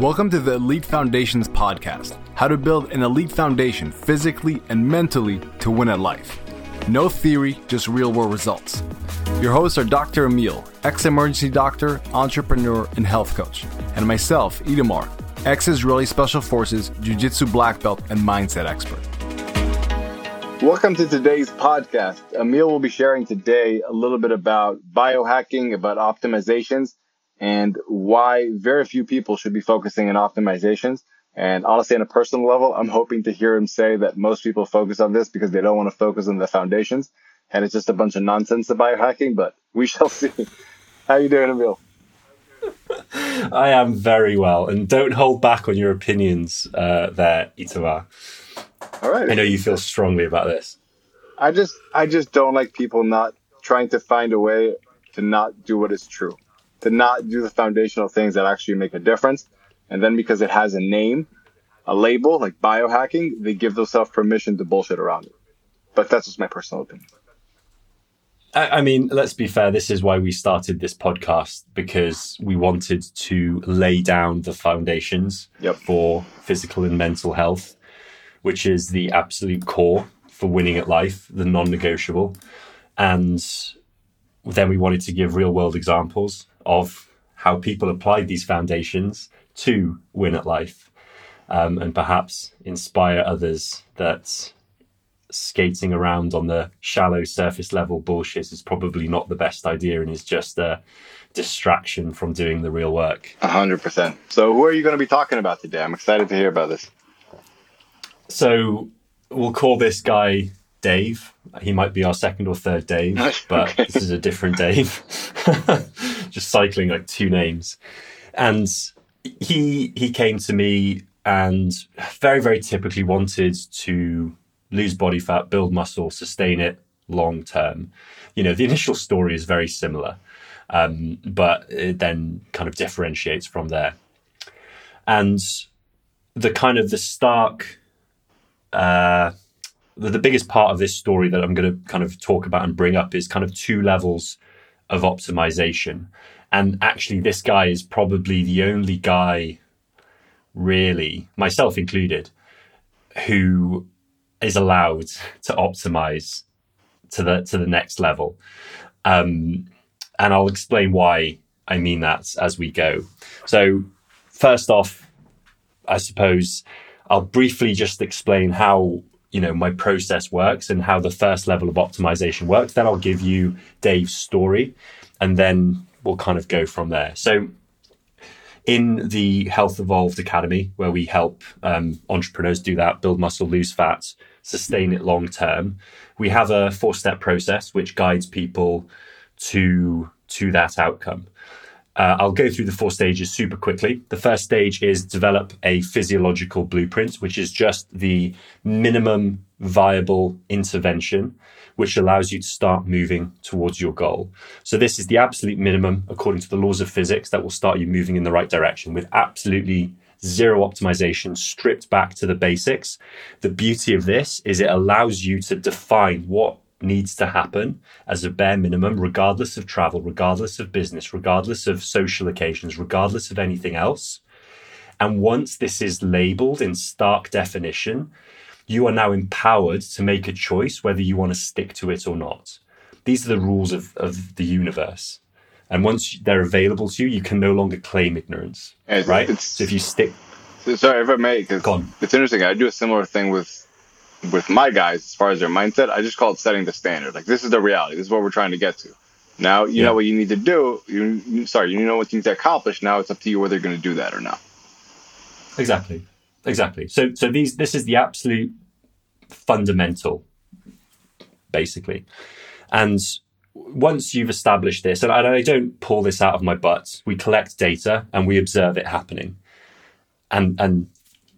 Welcome 0.00 0.28
to 0.28 0.40
the 0.40 0.56
Elite 0.56 0.84
Foundations 0.84 1.48
podcast 1.48 2.18
how 2.34 2.48
to 2.48 2.58
build 2.58 2.92
an 2.92 3.02
elite 3.02 3.32
foundation 3.32 3.90
physically 3.90 4.60
and 4.68 4.86
mentally 4.86 5.40
to 5.60 5.70
win 5.70 5.88
at 5.88 5.98
life. 5.98 6.38
No 6.86 7.08
theory, 7.08 7.58
just 7.66 7.88
real 7.88 8.12
world 8.12 8.30
results. 8.30 8.82
Your 9.40 9.54
hosts 9.54 9.78
are 9.78 9.84
Dr. 9.84 10.26
Emil, 10.26 10.62
ex 10.84 11.06
emergency 11.06 11.48
doctor, 11.48 12.02
entrepreneur, 12.12 12.86
and 12.98 13.06
health 13.06 13.34
coach, 13.34 13.64
and 13.94 14.06
myself, 14.06 14.62
Itamar, 14.64 15.08
ex 15.46 15.66
Israeli 15.66 16.04
Special 16.04 16.42
Forces, 16.42 16.90
Jiu 17.00 17.14
Jitsu 17.14 17.46
black 17.46 17.80
belt, 17.80 18.02
and 18.10 18.20
mindset 18.20 18.66
expert. 18.66 19.00
Welcome 20.62 20.94
to 20.96 21.06
today's 21.06 21.48
podcast. 21.48 22.20
Emil 22.38 22.68
will 22.68 22.80
be 22.80 22.90
sharing 22.90 23.24
today 23.24 23.80
a 23.80 23.92
little 23.92 24.18
bit 24.18 24.30
about 24.30 24.78
biohacking, 24.92 25.72
about 25.72 25.96
optimizations, 25.96 26.96
and 27.40 27.78
why 27.86 28.50
very 28.52 28.84
few 28.84 29.04
people 29.04 29.36
should 29.36 29.52
be 29.52 29.60
focusing 29.60 30.08
on 30.08 30.14
optimizations. 30.14 31.02
And 31.34 31.66
honestly, 31.66 31.96
on 31.96 32.02
a 32.02 32.06
personal 32.06 32.46
level, 32.46 32.74
I'm 32.74 32.88
hoping 32.88 33.22
to 33.24 33.32
hear 33.32 33.56
him 33.56 33.66
say 33.66 33.96
that 33.96 34.16
most 34.16 34.42
people 34.42 34.64
focus 34.64 35.00
on 35.00 35.12
this 35.12 35.28
because 35.28 35.50
they 35.50 35.60
don't 35.60 35.76
want 35.76 35.90
to 35.90 35.96
focus 35.96 36.28
on 36.28 36.38
the 36.38 36.46
foundations. 36.46 37.10
And 37.50 37.64
it's 37.64 37.72
just 37.72 37.90
a 37.90 37.92
bunch 37.92 38.16
of 38.16 38.22
nonsense, 38.22 38.68
the 38.68 38.74
biohacking, 38.74 39.36
but 39.36 39.54
we 39.74 39.86
shall 39.86 40.08
see. 40.08 40.32
How 41.06 41.16
you 41.16 41.28
doing, 41.28 41.50
Emil? 41.50 41.78
I 43.52 43.68
am 43.68 43.94
very 43.94 44.36
well. 44.38 44.66
And 44.66 44.88
don't 44.88 45.12
hold 45.12 45.42
back 45.42 45.68
on 45.68 45.76
your 45.76 45.90
opinions 45.90 46.66
uh, 46.72 47.10
there, 47.10 47.52
Itamar. 47.58 48.06
All 49.02 49.12
right. 49.12 49.30
I 49.30 49.34
know 49.34 49.42
you 49.42 49.58
feel 49.58 49.76
strongly 49.76 50.24
about 50.24 50.46
this. 50.46 50.78
I 51.38 51.52
just, 51.52 51.74
I 51.94 52.06
just 52.06 52.32
don't 52.32 52.54
like 52.54 52.72
people 52.72 53.04
not 53.04 53.34
trying 53.60 53.90
to 53.90 54.00
find 54.00 54.32
a 54.32 54.40
way 54.40 54.74
to 55.12 55.20
not 55.20 55.64
do 55.64 55.76
what 55.76 55.92
is 55.92 56.06
true 56.06 56.36
to 56.80 56.90
not 56.90 57.28
do 57.28 57.42
the 57.42 57.50
foundational 57.50 58.08
things 58.08 58.34
that 58.34 58.46
actually 58.46 58.74
make 58.74 58.94
a 58.94 58.98
difference. 58.98 59.48
And 59.90 60.02
then 60.02 60.16
because 60.16 60.42
it 60.42 60.50
has 60.50 60.74
a 60.74 60.80
name, 60.80 61.26
a 61.86 61.94
label 61.94 62.38
like 62.38 62.60
biohacking, 62.60 63.40
they 63.40 63.54
give 63.54 63.74
themselves 63.74 64.10
permission 64.10 64.58
to 64.58 64.64
bullshit 64.64 64.98
around 64.98 65.26
it. 65.26 65.34
But 65.94 66.10
that's 66.10 66.26
just 66.26 66.38
my 66.38 66.46
personal 66.46 66.82
opinion. 66.82 67.08
I 68.54 68.80
mean, 68.80 69.08
let's 69.08 69.34
be 69.34 69.46
fair. 69.46 69.70
This 69.70 69.90
is 69.90 70.02
why 70.02 70.18
we 70.18 70.32
started 70.32 70.80
this 70.80 70.94
podcast 70.94 71.64
because 71.74 72.38
we 72.40 72.56
wanted 72.56 73.04
to 73.14 73.60
lay 73.66 74.00
down 74.00 74.42
the 74.42 74.54
foundations 74.54 75.48
yep. 75.60 75.76
for 75.76 76.24
physical 76.40 76.84
and 76.84 76.96
mental 76.96 77.34
health, 77.34 77.76
which 78.40 78.64
is 78.64 78.88
the 78.88 79.12
absolute 79.12 79.66
core 79.66 80.08
for 80.30 80.46
winning 80.46 80.78
at 80.78 80.88
life, 80.88 81.26
the 81.28 81.44
non 81.44 81.70
negotiable. 81.70 82.34
And 82.96 83.44
then 84.46 84.70
we 84.70 84.78
wanted 84.78 85.02
to 85.02 85.12
give 85.12 85.34
real 85.34 85.52
world 85.52 85.76
examples 85.76 86.46
of 86.66 87.08
how 87.34 87.56
people 87.56 87.88
applied 87.88 88.28
these 88.28 88.44
foundations 88.44 89.30
to 89.54 89.98
win 90.12 90.34
at 90.34 90.46
life 90.46 90.90
um, 91.48 91.78
and 91.78 91.94
perhaps 91.94 92.52
inspire 92.64 93.22
others 93.24 93.82
that 93.96 94.52
skating 95.30 95.92
around 95.92 96.34
on 96.34 96.46
the 96.46 96.70
shallow 96.80 97.24
surface 97.24 97.72
level 97.72 98.00
bullshit 98.00 98.52
is 98.52 98.62
probably 98.62 99.08
not 99.08 99.28
the 99.28 99.34
best 99.34 99.66
idea 99.66 100.00
and 100.00 100.10
is 100.10 100.24
just 100.24 100.58
a 100.58 100.80
distraction 101.34 102.12
from 102.12 102.32
doing 102.32 102.62
the 102.62 102.70
real 102.70 102.92
work. 102.92 103.36
A 103.42 103.48
hundred 103.48 103.82
percent. 103.82 104.16
So 104.28 104.52
who 104.52 104.64
are 104.64 104.72
you 104.72 104.82
going 104.82 104.94
to 104.94 104.98
be 104.98 105.06
talking 105.06 105.38
about 105.38 105.60
today? 105.60 105.82
I'm 105.82 105.94
excited 105.94 106.28
to 106.28 106.34
hear 106.34 106.48
about 106.48 106.68
this. 106.68 106.90
So 108.28 108.88
we'll 109.30 109.52
call 109.52 109.78
this 109.78 110.00
guy 110.00 110.50
Dave. 110.80 111.32
He 111.60 111.72
might 111.72 111.92
be 111.92 112.04
our 112.04 112.14
second 112.14 112.46
or 112.48 112.54
third 112.54 112.86
Dave, 112.86 113.16
but 113.48 113.70
okay. 113.70 113.84
this 113.84 113.96
is 113.96 114.10
a 114.10 114.18
different 114.18 114.56
Dave. 114.56 115.02
Just 116.36 116.50
cycling 116.50 116.90
like 116.90 117.06
two 117.06 117.30
names. 117.30 117.78
And 118.34 118.68
he 119.40 119.94
he 119.96 120.10
came 120.10 120.36
to 120.40 120.52
me 120.52 121.00
and 121.24 121.72
very, 122.20 122.42
very 122.42 122.60
typically 122.60 123.04
wanted 123.04 123.56
to 123.84 124.36
lose 124.70 124.92
body 124.92 125.18
fat, 125.18 125.48
build 125.48 125.72
muscle, 125.72 126.10
sustain 126.10 126.60
it 126.60 126.78
long 127.08 127.42
term. 127.42 127.90
You 128.34 128.42
know, 128.42 128.52
the 128.52 128.66
initial 128.66 128.94
story 128.94 129.34
is 129.34 129.46
very 129.46 129.66
similar, 129.66 130.18
um, 130.68 131.16
but 131.24 131.64
it 131.72 132.00
then 132.00 132.42
kind 132.52 132.68
of 132.68 132.74
differentiates 132.74 133.46
from 133.46 133.68
there. 133.68 133.94
And 135.06 135.38
the 136.34 136.50
kind 136.50 136.76
of 136.76 136.90
the 136.90 136.98
stark 136.98 137.78
uh, 138.74 139.32
the, 139.96 140.10
the 140.10 140.18
biggest 140.18 140.48
part 140.48 140.70
of 140.70 140.78
this 140.78 140.94
story 140.94 141.30
that 141.30 141.42
I'm 141.42 141.54
going 141.54 141.72
to 141.72 141.88
kind 141.88 142.04
of 142.04 142.20
talk 142.20 142.44
about 142.44 142.64
and 142.64 142.76
bring 142.76 142.94
up 142.94 143.14
is 143.14 143.26
kind 143.26 143.42
of 143.42 143.54
two 143.54 143.80
levels 143.80 144.36
of 144.90 145.02
optimization. 145.02 146.06
And 146.52 146.78
actually, 146.80 147.20
this 147.20 147.42
guy 147.42 147.66
is 147.66 147.82
probably 147.82 148.44
the 148.44 148.62
only 148.62 148.96
guy, 148.96 149.58
really, 150.54 151.28
myself 151.36 151.76
included, 151.76 152.30
who 153.26 153.86
is 154.40 154.56
allowed 154.56 155.06
to 155.42 155.52
optimize 155.54 156.44
to 157.10 157.22
the 157.22 157.42
to 157.42 157.58
the 157.58 157.66
next 157.66 158.00
level. 158.00 158.38
Um, 159.04 159.66
and 160.18 160.32
I'll 160.32 160.48
explain 160.48 160.92
why 160.92 161.38
I 161.68 161.78
mean 161.78 162.00
that 162.00 162.34
as 162.40 162.58
we 162.58 162.70
go. 162.70 163.04
So, 163.44 163.84
first 164.26 164.70
off, 164.70 165.10
I 165.88 165.98
suppose 165.98 166.64
I'll 167.10 167.22
briefly 167.22 167.74
just 167.74 168.02
explain 168.02 168.50
how 168.50 169.02
you 169.30 169.40
know 169.40 169.52
my 169.52 169.70
process 169.70 170.30
works 170.30 170.70
and 170.70 170.82
how 170.82 171.00
the 171.00 171.10
first 171.10 171.46
level 171.46 171.68
of 171.68 171.74
optimization 171.74 172.42
works 172.42 172.72
then 172.74 172.86
i'll 172.86 172.96
give 172.96 173.20
you 173.20 173.56
dave's 173.80 174.14
story 174.14 174.74
and 175.20 175.36
then 175.36 175.86
we'll 176.06 176.16
kind 176.16 176.38
of 176.38 176.48
go 176.48 176.66
from 176.66 176.88
there. 176.88 177.12
So 177.14 177.48
in 178.66 179.08
the 179.08 179.48
health 179.48 179.78
evolved 179.78 180.18
academy 180.18 180.72
where 180.76 180.90
we 180.90 181.04
help 181.04 181.42
um, 181.62 182.00
entrepreneurs 182.08 182.60
do 182.60 182.74
that 182.76 183.00
build 183.00 183.20
muscle 183.20 183.46
lose 183.46 183.72
fat 183.72 184.12
sustain 184.42 184.92
it 184.92 185.02
long 185.02 185.28
term 185.28 185.76
we 186.18 186.28
have 186.28 186.50
a 186.50 186.72
four 186.72 186.92
step 186.92 187.20
process 187.20 187.72
which 187.74 187.94
guides 187.94 188.26
people 188.26 188.84
to 189.36 190.10
to 190.26 190.50
that 190.50 190.80
outcome 190.80 191.28
uh, 191.96 192.16
I'll 192.20 192.32
go 192.32 192.50
through 192.50 192.66
the 192.66 192.72
four 192.72 192.90
stages 192.90 193.30
super 193.30 193.56
quickly. 193.56 194.02
The 194.10 194.16
first 194.16 194.44
stage 194.44 194.82
is 194.82 195.04
develop 195.04 195.54
a 195.62 195.80
physiological 195.80 196.64
blueprint, 196.64 197.16
which 197.16 197.38
is 197.38 197.50
just 197.50 197.88
the 197.90 198.34
minimum 198.64 199.44
viable 199.60 200.36
intervention, 200.50 201.34
which 201.76 201.96
allows 201.96 202.32
you 202.32 202.40
to 202.40 202.46
start 202.46 202.86
moving 202.86 203.32
towards 203.42 203.80
your 203.80 203.92
goal. 203.92 204.30
So, 204.62 204.76
this 204.76 204.98
is 204.98 205.06
the 205.06 205.16
absolute 205.16 205.58
minimum 205.58 206.04
according 206.08 206.42
to 206.42 206.48
the 206.50 206.56
laws 206.56 206.82
of 206.82 206.90
physics 206.90 207.30
that 207.30 207.42
will 207.42 207.50
start 207.50 207.78
you 207.78 207.86
moving 207.86 208.16
in 208.16 208.24
the 208.24 208.32
right 208.32 208.50
direction 208.50 208.92
with 208.92 209.08
absolutely 209.12 209.94
zero 210.22 210.68
optimization, 210.68 211.36
stripped 211.36 211.88
back 211.88 212.14
to 212.14 212.26
the 212.26 212.34
basics. 212.34 212.98
The 213.40 213.50
beauty 213.50 213.94
of 213.94 214.04
this 214.04 214.40
is 214.44 214.60
it 214.60 214.70
allows 214.70 215.24
you 215.24 215.40
to 215.42 215.56
define 215.56 216.26
what 216.26 216.58
needs 216.80 217.14
to 217.16 217.26
happen 217.26 217.80
as 218.06 218.24
a 218.24 218.30
bare 218.30 218.56
minimum, 218.56 219.00
regardless 219.00 219.56
of 219.56 219.66
travel, 219.66 220.00
regardless 220.00 220.58
of 220.58 220.72
business, 220.72 221.14
regardless 221.14 221.66
of 221.66 221.82
social 221.82 222.28
occasions, 222.28 222.78
regardless 222.78 223.30
of 223.30 223.38
anything 223.38 223.74
else. 223.74 224.20
And 225.00 225.20
once 225.20 225.56
this 225.56 225.82
is 225.82 226.02
labeled 226.02 226.62
in 226.62 226.74
stark 226.74 227.30
definition, 227.30 228.10
you 228.66 228.86
are 228.86 228.92
now 228.92 229.12
empowered 229.12 229.82
to 229.82 230.02
make 230.02 230.26
a 230.26 230.32
choice 230.32 230.82
whether 230.82 231.02
you 231.02 231.16
want 231.16 231.32
to 231.32 231.38
stick 231.38 231.72
to 231.74 231.90
it 231.90 232.06
or 232.06 232.16
not. 232.16 232.58
These 233.04 233.24
are 233.26 233.34
the 233.34 233.40
rules 233.40 233.72
of, 233.72 233.96
of 233.96 234.34
the 234.36 234.44
universe. 234.44 235.20
And 235.70 235.84
once 235.84 236.18
they're 236.22 236.42
available 236.42 236.88
to 236.88 237.02
you, 237.02 237.08
you 237.08 237.20
can 237.20 237.40
no 237.40 237.52
longer 237.52 237.76
claim 237.76 238.16
ignorance. 238.16 238.74
It's, 238.88 239.08
right? 239.08 239.28
It's, 239.28 239.44
so 239.44 239.64
if 239.64 239.72
you 239.72 239.78
stick. 239.78 240.12
Sorry, 240.74 241.02
if 241.02 241.08
I 241.08 241.16
may, 241.16 241.40
it's 241.40 242.14
interesting. 242.14 242.42
I 242.42 242.54
do 242.54 242.66
a 242.66 242.72
similar 242.72 243.04
thing 243.04 243.30
with 243.30 243.65
with 244.32 244.48
my 244.48 244.70
guys 244.70 245.00
as 245.00 245.14
far 245.14 245.30
as 245.30 245.40
their 245.40 245.48
mindset, 245.48 245.90
I 245.90 246.02
just 246.02 246.16
call 246.16 246.32
it 246.32 246.38
setting 246.38 246.64
the 246.64 246.72
standard. 246.72 247.14
Like 247.14 247.24
this 247.24 247.44
is 247.44 247.50
the 247.50 247.60
reality. 247.60 247.96
This 247.96 248.06
is 248.06 248.10
what 248.10 248.22
we're 248.22 248.30
trying 248.30 248.52
to 248.52 248.58
get 248.58 248.78
to. 248.78 248.94
Now 249.38 249.64
you 249.64 249.74
yeah. 249.74 249.84
know 249.84 249.94
what 249.94 250.04
you 250.04 250.14
need 250.14 250.28
to 250.30 250.36
do. 250.36 250.82
You, 250.86 251.04
you 251.26 251.46
sorry, 251.46 251.72
you 251.72 251.84
know 251.84 251.96
what 251.96 252.12
you 252.12 252.18
need 252.18 252.24
to 252.24 252.32
accomplish. 252.32 252.82
Now 252.82 252.98
it's 252.98 253.10
up 253.10 253.20
to 253.20 253.30
you 253.30 253.40
whether 253.40 253.54
you're 253.54 253.62
going 253.62 253.76
to 253.76 253.82
do 253.82 253.94
that 253.94 254.14
or 254.14 254.20
not. 254.20 254.40
Exactly, 255.58 256.06
exactly. 256.44 256.88
So 256.88 257.14
so 257.14 257.30
these 257.30 257.56
this 257.56 257.74
is 257.74 257.84
the 257.84 257.96
absolute 257.96 258.52
fundamental, 259.28 260.24
basically, 261.50 262.06
and 262.70 262.98
once 263.54 264.14
you've 264.14 264.30
established 264.30 264.84
this, 264.84 265.02
and 265.02 265.10
I 265.12 265.42
don't 265.42 265.80
pull 265.80 266.02
this 266.02 266.20
out 266.20 266.34
of 266.34 266.42
my 266.42 266.54
butt, 266.54 267.02
we 267.04 267.16
collect 267.16 267.58
data 267.58 268.06
and 268.12 268.26
we 268.26 268.38
observe 268.38 268.76
it 268.76 268.86
happening, 268.86 269.36
and 270.30 270.58
and 270.60 270.88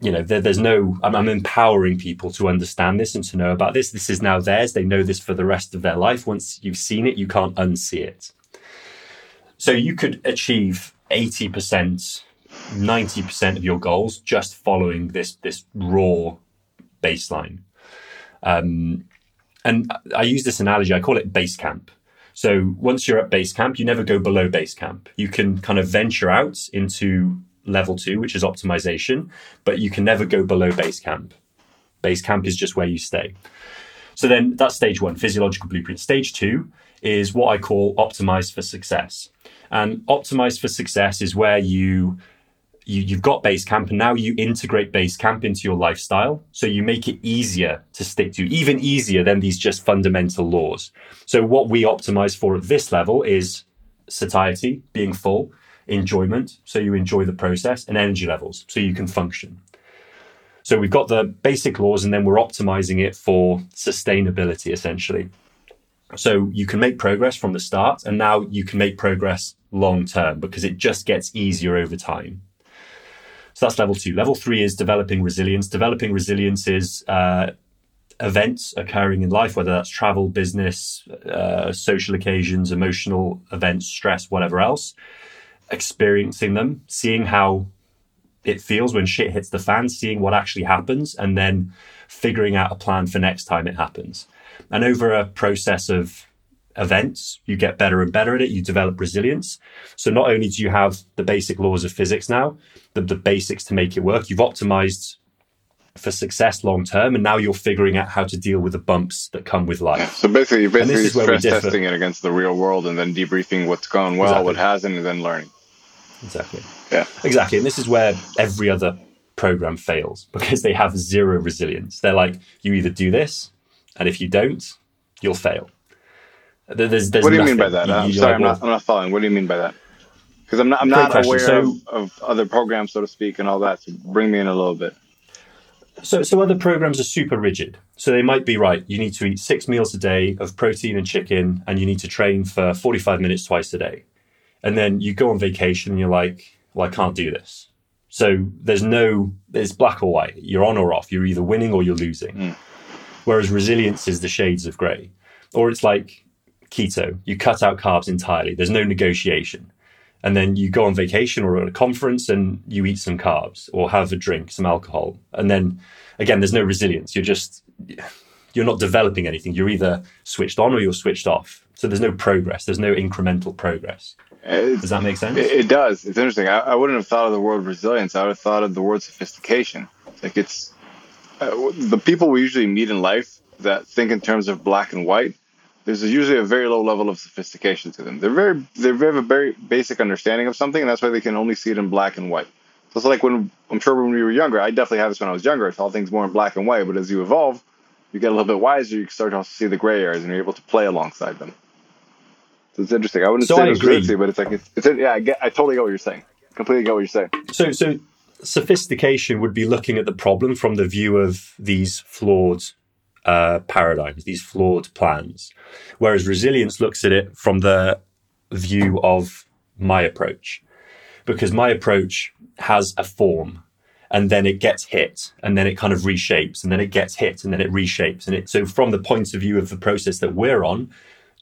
you 0.00 0.12
know, 0.12 0.22
there, 0.22 0.40
there's 0.40 0.58
no, 0.58 0.96
I'm, 1.02 1.16
I'm, 1.16 1.28
empowering 1.28 1.98
people 1.98 2.30
to 2.32 2.48
understand 2.48 3.00
this 3.00 3.14
and 3.14 3.24
to 3.24 3.36
know 3.36 3.50
about 3.50 3.74
this. 3.74 3.90
This 3.90 4.08
is 4.08 4.22
now 4.22 4.40
theirs. 4.40 4.72
They 4.72 4.84
know 4.84 5.02
this 5.02 5.18
for 5.18 5.34
the 5.34 5.44
rest 5.44 5.74
of 5.74 5.82
their 5.82 5.96
life. 5.96 6.26
Once 6.26 6.60
you've 6.62 6.76
seen 6.76 7.06
it, 7.06 7.16
you 7.16 7.26
can't 7.26 7.54
unsee 7.56 8.04
it. 8.04 8.32
So 9.56 9.72
you 9.72 9.96
could 9.96 10.20
achieve 10.24 10.94
80%, 11.10 12.22
90% 12.48 13.56
of 13.56 13.64
your 13.64 13.80
goals 13.80 14.18
just 14.18 14.54
following 14.54 15.08
this, 15.08 15.34
this 15.42 15.64
raw 15.74 16.36
baseline. 17.02 17.60
Um, 18.44 19.04
and 19.64 19.92
I 20.14 20.22
use 20.22 20.44
this 20.44 20.60
analogy, 20.60 20.94
I 20.94 21.00
call 21.00 21.16
it 21.16 21.32
base 21.32 21.56
camp. 21.56 21.90
So 22.34 22.72
once 22.78 23.08
you're 23.08 23.18
at 23.18 23.30
base 23.30 23.52
camp, 23.52 23.80
you 23.80 23.84
never 23.84 24.04
go 24.04 24.20
below 24.20 24.48
base 24.48 24.74
camp. 24.74 25.08
You 25.16 25.26
can 25.26 25.58
kind 25.58 25.78
of 25.78 25.88
venture 25.88 26.30
out 26.30 26.68
into 26.72 27.42
level 27.72 27.96
two, 27.96 28.20
which 28.20 28.34
is 28.34 28.42
optimization, 28.42 29.30
but 29.64 29.78
you 29.78 29.90
can 29.90 30.04
never 30.04 30.24
go 30.24 30.44
below 30.44 30.72
base 30.72 31.00
camp. 31.00 31.34
Base 32.02 32.22
camp 32.22 32.46
is 32.46 32.56
just 32.56 32.76
where 32.76 32.86
you 32.86 32.98
stay. 32.98 33.34
So 34.14 34.28
then 34.28 34.56
that's 34.56 34.74
stage 34.74 35.00
one, 35.00 35.16
physiological 35.16 35.68
blueprint. 35.68 36.00
Stage 36.00 36.32
two 36.32 36.70
is 37.02 37.34
what 37.34 37.48
I 37.48 37.58
call 37.58 37.94
optimized 37.96 38.54
for 38.54 38.62
success. 38.62 39.30
And 39.70 39.98
optimized 40.06 40.60
for 40.60 40.68
success 40.68 41.20
is 41.20 41.36
where 41.36 41.58
you 41.58 42.18
you, 42.88 43.02
you've 43.02 43.22
got 43.22 43.42
base 43.42 43.64
camp 43.64 43.90
and 43.90 43.98
now 43.98 44.14
you 44.14 44.34
integrate 44.38 44.92
base 44.92 45.16
camp 45.16 45.44
into 45.44 45.60
your 45.60 45.76
lifestyle. 45.76 46.42
So 46.52 46.66
you 46.66 46.82
make 46.82 47.06
it 47.06 47.18
easier 47.22 47.84
to 47.92 48.02
stick 48.02 48.32
to, 48.32 48.48
even 48.48 48.80
easier 48.80 49.22
than 49.22 49.40
these 49.40 49.58
just 49.58 49.84
fundamental 49.84 50.48
laws. 50.48 50.90
So 51.26 51.44
what 51.44 51.68
we 51.68 51.82
optimize 51.82 52.36
for 52.36 52.56
at 52.56 52.62
this 52.62 52.90
level 52.90 53.22
is 53.22 53.64
satiety, 54.08 54.82
being 54.94 55.12
full, 55.12 55.52
enjoyment. 55.88 56.58
So 56.64 56.78
you 56.78 56.94
enjoy 56.94 57.24
the 57.24 57.32
process 57.32 57.86
and 57.86 57.96
energy 57.96 58.26
levels. 58.26 58.64
So 58.68 58.80
you 58.80 58.94
can 58.94 59.06
function. 59.06 59.60
So 60.62 60.78
we've 60.78 60.90
got 60.90 61.08
the 61.08 61.24
basic 61.24 61.78
laws 61.78 62.04
and 62.04 62.12
then 62.12 62.24
we're 62.24 62.36
optimizing 62.36 63.04
it 63.04 63.16
for 63.16 63.60
sustainability 63.74 64.72
essentially. 64.72 65.30
So 66.16 66.50
you 66.52 66.66
can 66.66 66.80
make 66.80 66.98
progress 66.98 67.36
from 67.36 67.52
the 67.52 67.60
start 67.60 68.04
and 68.04 68.18
now 68.18 68.40
you 68.42 68.64
can 68.64 68.78
make 68.78 68.98
progress 68.98 69.54
long 69.70 70.04
term 70.04 70.40
because 70.40 70.64
it 70.64 70.76
just 70.76 71.06
gets 71.06 71.34
easier 71.34 71.76
over 71.76 71.96
time. 71.96 72.42
So 73.54 73.66
that's 73.66 73.78
level 73.78 73.94
two. 73.94 74.14
Level 74.14 74.34
three 74.34 74.62
is 74.62 74.76
developing 74.76 75.22
resilience. 75.22 75.68
Developing 75.68 76.12
resilience 76.12 76.68
is 76.68 77.04
uh, 77.08 77.52
events 78.20 78.74
occurring 78.76 79.22
in 79.22 79.30
life, 79.30 79.56
whether 79.56 79.72
that's 79.72 79.88
travel, 79.88 80.28
business, 80.28 81.06
uh, 81.26 81.72
social 81.72 82.14
occasions, 82.14 82.72
emotional 82.72 83.40
events, 83.52 83.86
stress, 83.86 84.30
whatever 84.30 84.60
else, 84.60 84.94
experiencing 85.70 86.54
them, 86.54 86.82
seeing 86.86 87.26
how 87.26 87.66
it 88.44 88.60
feels 88.60 88.94
when 88.94 89.06
shit 89.06 89.32
hits 89.32 89.50
the 89.50 89.58
fan, 89.58 89.88
seeing 89.88 90.20
what 90.20 90.34
actually 90.34 90.64
happens, 90.64 91.14
and 91.14 91.36
then 91.36 91.72
figuring 92.08 92.56
out 92.56 92.72
a 92.72 92.74
plan 92.74 93.06
for 93.06 93.18
next 93.18 93.44
time 93.44 93.66
it 93.66 93.76
happens. 93.76 94.26
And 94.70 94.84
over 94.84 95.12
a 95.12 95.26
process 95.26 95.88
of 95.88 96.26
events, 96.76 97.40
you 97.44 97.56
get 97.56 97.76
better 97.76 98.00
and 98.00 98.12
better 98.12 98.34
at 98.34 98.42
it. 98.42 98.50
You 98.50 98.62
develop 98.62 98.98
resilience. 99.00 99.58
So 99.96 100.10
not 100.10 100.30
only 100.30 100.48
do 100.48 100.62
you 100.62 100.70
have 100.70 100.98
the 101.16 101.24
basic 101.24 101.58
laws 101.58 101.84
of 101.84 101.92
physics 101.92 102.28
now, 102.28 102.56
the, 102.94 103.02
the 103.02 103.16
basics 103.16 103.64
to 103.64 103.74
make 103.74 103.96
it 103.96 104.00
work, 104.00 104.30
you've 104.30 104.38
optimized 104.38 105.16
for 105.96 106.12
success 106.12 106.62
long 106.62 106.84
term, 106.84 107.14
and 107.14 107.24
now 107.24 107.36
you're 107.36 107.52
figuring 107.52 107.96
out 107.96 108.08
how 108.08 108.24
to 108.24 108.36
deal 108.36 108.60
with 108.60 108.72
the 108.72 108.78
bumps 108.78 109.28
that 109.30 109.44
come 109.44 109.66
with 109.66 109.80
life. 109.80 110.14
So 110.14 110.28
basically, 110.28 110.62
you're 110.62 110.70
basically 110.70 111.08
stress 111.08 111.42
testing 111.42 111.84
it 111.84 111.92
against 111.92 112.22
the 112.22 112.30
real 112.30 112.56
world, 112.56 112.86
and 112.86 112.96
then 112.96 113.14
debriefing 113.14 113.66
what's 113.66 113.88
gone 113.88 114.16
well, 114.16 114.28
exactly. 114.28 114.44
what 114.44 114.56
hasn't, 114.56 114.96
and 114.96 115.04
then 115.04 115.22
learning. 115.22 115.50
Exactly. 116.22 116.62
Yeah. 116.90 117.06
Exactly, 117.24 117.58
and 117.58 117.66
this 117.66 117.78
is 117.78 117.88
where 117.88 118.14
every 118.38 118.68
other 118.68 118.98
program 119.36 119.76
fails 119.76 120.26
because 120.32 120.62
they 120.62 120.72
have 120.72 120.96
zero 120.96 121.40
resilience. 121.40 122.00
They're 122.00 122.12
like, 122.12 122.34
you 122.62 122.74
either 122.74 122.90
do 122.90 123.10
this, 123.10 123.50
and 123.96 124.08
if 124.08 124.20
you 124.20 124.28
don't, 124.28 124.64
you'll 125.22 125.34
fail. 125.34 125.70
There's, 126.68 127.10
there's 127.10 127.24
what 127.24 127.30
do 127.30 127.36
you 127.36 127.40
nothing. 127.40 127.56
mean 127.56 127.56
by 127.56 127.68
that? 127.70 127.90
I'm 127.90 128.12
sorry, 128.12 128.34
I'm 128.34 128.42
not, 128.42 128.62
I'm 128.62 128.68
not 128.68 128.82
following. 128.82 129.10
What 129.10 129.20
do 129.20 129.24
you 129.24 129.34
mean 129.34 129.46
by 129.46 129.56
that? 129.56 129.74
Because 130.44 130.60
I'm 130.60 130.68
not, 130.68 130.82
I'm 130.82 130.88
not 130.88 131.24
aware 131.24 131.38
so, 131.38 131.58
of, 131.58 131.88
of, 131.88 132.22
other 132.22 132.46
programs, 132.46 132.92
so 132.92 133.00
to 133.00 133.06
speak, 133.06 133.38
and 133.38 133.48
all 133.48 133.58
that. 133.60 133.82
So 133.82 133.92
bring 134.04 134.30
me 134.30 134.38
in 134.38 134.46
a 134.46 134.54
little 134.54 134.74
bit. 134.74 134.94
So, 136.02 136.22
so 136.22 136.40
other 136.40 136.54
programs 136.54 137.00
are 137.00 137.04
super 137.04 137.38
rigid. 137.38 137.76
So 137.96 138.12
they 138.12 138.22
might 138.22 138.46
be 138.46 138.56
right. 138.56 138.84
You 138.86 138.98
need 138.98 139.14
to 139.14 139.26
eat 139.26 139.38
six 139.38 139.66
meals 139.66 139.94
a 139.94 139.98
day 139.98 140.36
of 140.40 140.56
protein 140.56 140.96
and 140.96 141.06
chicken, 141.06 141.62
and 141.66 141.78
you 141.78 141.86
need 141.86 141.98
to 142.00 142.08
train 142.08 142.44
for 142.44 142.72
45 142.74 143.20
minutes 143.20 143.44
twice 143.44 143.72
a 143.74 143.78
day. 143.78 144.04
And 144.62 144.76
then 144.76 145.00
you 145.00 145.14
go 145.14 145.30
on 145.30 145.38
vacation, 145.38 145.92
and 145.92 146.00
you're 146.00 146.08
like, 146.08 146.58
"Well, 146.74 146.88
I 146.88 146.90
can't 146.90 147.14
do 147.14 147.30
this." 147.30 147.68
So 148.08 148.46
there's 148.62 148.82
no, 148.82 149.32
it's 149.52 149.72
black 149.72 150.02
or 150.02 150.12
white. 150.12 150.34
You're 150.36 150.64
on 150.64 150.78
or 150.78 150.94
off. 150.94 151.12
You're 151.12 151.26
either 151.26 151.42
winning 151.42 151.72
or 151.72 151.82
you're 151.82 151.94
losing. 151.94 152.34
Mm. 152.34 152.56
Whereas 153.24 153.50
resilience 153.50 154.08
is 154.08 154.20
the 154.20 154.28
shades 154.28 154.66
of 154.66 154.78
grey. 154.78 155.10
Or 155.54 155.70
it's 155.70 155.84
like 155.84 156.24
keto. 156.70 157.18
You 157.26 157.36
cut 157.36 157.62
out 157.62 157.78
carbs 157.78 158.08
entirely. 158.08 158.54
There's 158.54 158.70
no 158.70 158.82
negotiation. 158.82 159.70
And 160.24 160.36
then 160.36 160.56
you 160.56 160.70
go 160.70 160.84
on 160.84 160.94
vacation 160.94 161.44
or 161.44 161.58
at 161.58 161.68
a 161.68 161.70
conference 161.70 162.28
and 162.28 162.62
you 162.66 162.86
eat 162.86 162.98
some 162.98 163.18
carbs 163.18 163.68
or 163.72 163.90
have 163.90 164.10
a 164.10 164.16
drink, 164.16 164.50
some 164.50 164.66
alcohol. 164.66 165.18
And 165.34 165.50
then 165.50 165.80
again, 166.18 166.40
there's 166.40 166.52
no 166.52 166.62
resilience. 166.62 167.14
You're 167.14 167.24
just, 167.24 167.62
you're 168.54 168.64
not 168.64 168.80
developing 168.80 169.26
anything. 169.26 169.54
You're 169.54 169.68
either 169.68 170.02
switched 170.24 170.58
on 170.58 170.74
or 170.74 170.80
you're 170.80 170.92
switched 170.92 171.26
off. 171.26 171.64
So 171.74 171.86
there's 171.86 172.00
no 172.00 172.12
progress. 172.12 172.64
There's 172.64 172.80
no 172.80 172.94
incremental 172.94 173.56
progress. 173.56 174.16
Does 174.48 174.90
that 174.90 175.02
make 175.02 175.16
sense? 175.16 175.36
It, 175.36 175.50
it 175.50 175.68
does. 175.68 176.04
It's 176.04 176.16
interesting. 176.16 176.48
I, 176.48 176.60
I, 176.60 176.74
wouldn't 176.74 176.96
have 176.96 177.06
thought 177.06 177.26
of 177.26 177.32
the 177.32 177.40
word 177.40 177.66
resilience. 177.66 178.16
I 178.16 178.22
would 178.22 178.28
have 178.28 178.38
thought 178.38 178.62
of 178.62 178.74
the 178.74 178.82
word 178.82 179.02
sophistication. 179.02 179.88
Like 180.22 180.36
it's 180.36 180.72
uh, 181.40 181.50
the 181.76 182.00
people 182.02 182.30
we 182.30 182.40
usually 182.40 182.66
meet 182.66 182.90
in 182.90 183.02
life 183.02 183.38
that 183.60 183.86
think 183.86 184.10
in 184.10 184.20
terms 184.20 184.48
of 184.48 184.64
black 184.64 184.92
and 184.92 185.04
white 185.04 185.34
there's 185.88 186.02
usually 186.02 186.36
a 186.36 186.44
very 186.44 186.68
low 186.68 186.82
level 186.82 187.08
of 187.08 187.18
sophistication 187.18 187.92
to 187.92 188.02
them. 188.02 188.20
They're 188.20 188.28
very 188.28 188.62
they 188.76 188.88
have 188.88 189.16
a 189.16 189.22
very 189.22 189.52
basic 189.52 190.00
understanding 190.02 190.46
of 190.46 190.54
something, 190.54 190.82
and 190.82 190.90
that's 190.90 191.00
why 191.00 191.08
they 191.08 191.22
can 191.22 191.34
only 191.34 191.54
see 191.54 191.70
it 191.70 191.78
in 191.78 191.88
black 191.88 192.18
and 192.18 192.30
white. 192.30 192.46
So 192.92 192.98
it's 192.98 193.06
like 193.06 193.22
when 193.22 193.50
I'm 193.70 193.80
sure 193.80 193.94
when 193.94 194.12
we 194.12 194.22
were 194.22 194.30
younger, 194.30 194.60
I 194.60 194.70
definitely 194.70 194.98
had 194.98 195.10
this 195.10 195.20
when 195.20 195.30
I 195.30 195.32
was 195.32 195.46
younger. 195.46 195.66
I 195.66 195.70
saw 195.70 195.88
things 195.88 196.12
more 196.12 196.26
in 196.26 196.32
black 196.32 196.56
and 196.56 196.66
white, 196.66 196.86
but 196.86 196.98
as 196.98 197.10
you 197.10 197.22
evolve, 197.22 197.62
you 198.12 198.20
get 198.20 198.28
a 198.28 198.30
little 198.32 198.44
bit 198.44 198.60
wiser. 198.60 198.96
You 198.96 199.06
start 199.06 199.32
to 199.32 199.42
see 199.44 199.66
the 199.66 199.78
gray 199.78 200.02
areas, 200.02 200.24
and 200.24 200.30
you're 200.30 200.42
able 200.42 200.52
to 200.52 200.62
play 200.62 200.84
alongside 200.84 201.38
them. 201.38 201.54
It's 202.78 202.92
interesting. 202.92 203.24
I 203.24 203.28
wouldn't 203.28 203.48
so 203.48 203.56
say 203.56 203.62
I 203.62 203.68
it's 203.68 203.80
agree. 203.80 204.14
but 204.14 204.28
it's 204.28 204.38
like 204.38 204.52
it's, 204.52 204.70
it's 204.76 204.86
yeah. 204.86 205.12
I 205.12 205.20
get. 205.20 205.38
I 205.42 205.50
totally 205.50 205.74
get 205.74 205.82
what 205.82 205.88
you're 205.88 205.98
saying. 205.98 206.24
Completely 206.54 206.84
get 206.84 206.94
what 206.94 207.00
you're 207.00 207.08
saying. 207.08 207.30
So 207.52 207.72
so 207.72 207.98
sophistication 208.42 209.40
would 209.40 209.54
be 209.54 209.64
looking 209.64 209.98
at 209.98 210.06
the 210.06 210.12
problem 210.12 210.54
from 210.54 210.76
the 210.76 210.86
view 210.86 211.16
of 211.16 211.54
these 211.58 212.00
flawed 212.00 212.62
uh, 213.24 213.60
paradigms, 213.60 214.24
these 214.24 214.42
flawed 214.42 214.92
plans. 214.94 215.52
Whereas 215.98 216.26
resilience 216.26 216.80
looks 216.80 217.04
at 217.04 217.12
it 217.12 217.36
from 217.36 217.60
the 217.60 218.00
view 218.52 219.00
of 219.02 219.44
my 219.78 220.02
approach, 220.02 220.62
because 221.24 221.52
my 221.52 221.68
approach 221.68 222.32
has 222.58 222.94
a 222.96 223.04
form 223.04 223.62
and 224.10 224.30
then 224.30 224.46
it 224.46 224.60
gets 224.60 224.84
hit 224.84 225.32
and 225.42 225.56
then 225.56 225.66
it 225.66 225.74
kind 225.76 225.92
of 225.92 226.00
reshapes 226.00 226.62
and 226.62 226.72
then 226.72 226.80
it 226.80 226.86
gets 226.86 227.16
hit 227.16 227.44
and 227.44 227.52
then 227.52 227.60
it 227.60 227.70
reshapes. 227.70 228.26
And 228.26 228.34
it, 228.34 228.48
so 228.48 228.64
from 228.64 228.90
the 228.90 228.98
point 228.98 229.34
of 229.34 229.40
view 229.40 229.58
of 229.58 229.68
the 229.68 229.76
process 229.76 230.18
that 230.20 230.34
we're 230.34 230.64
on, 230.64 230.90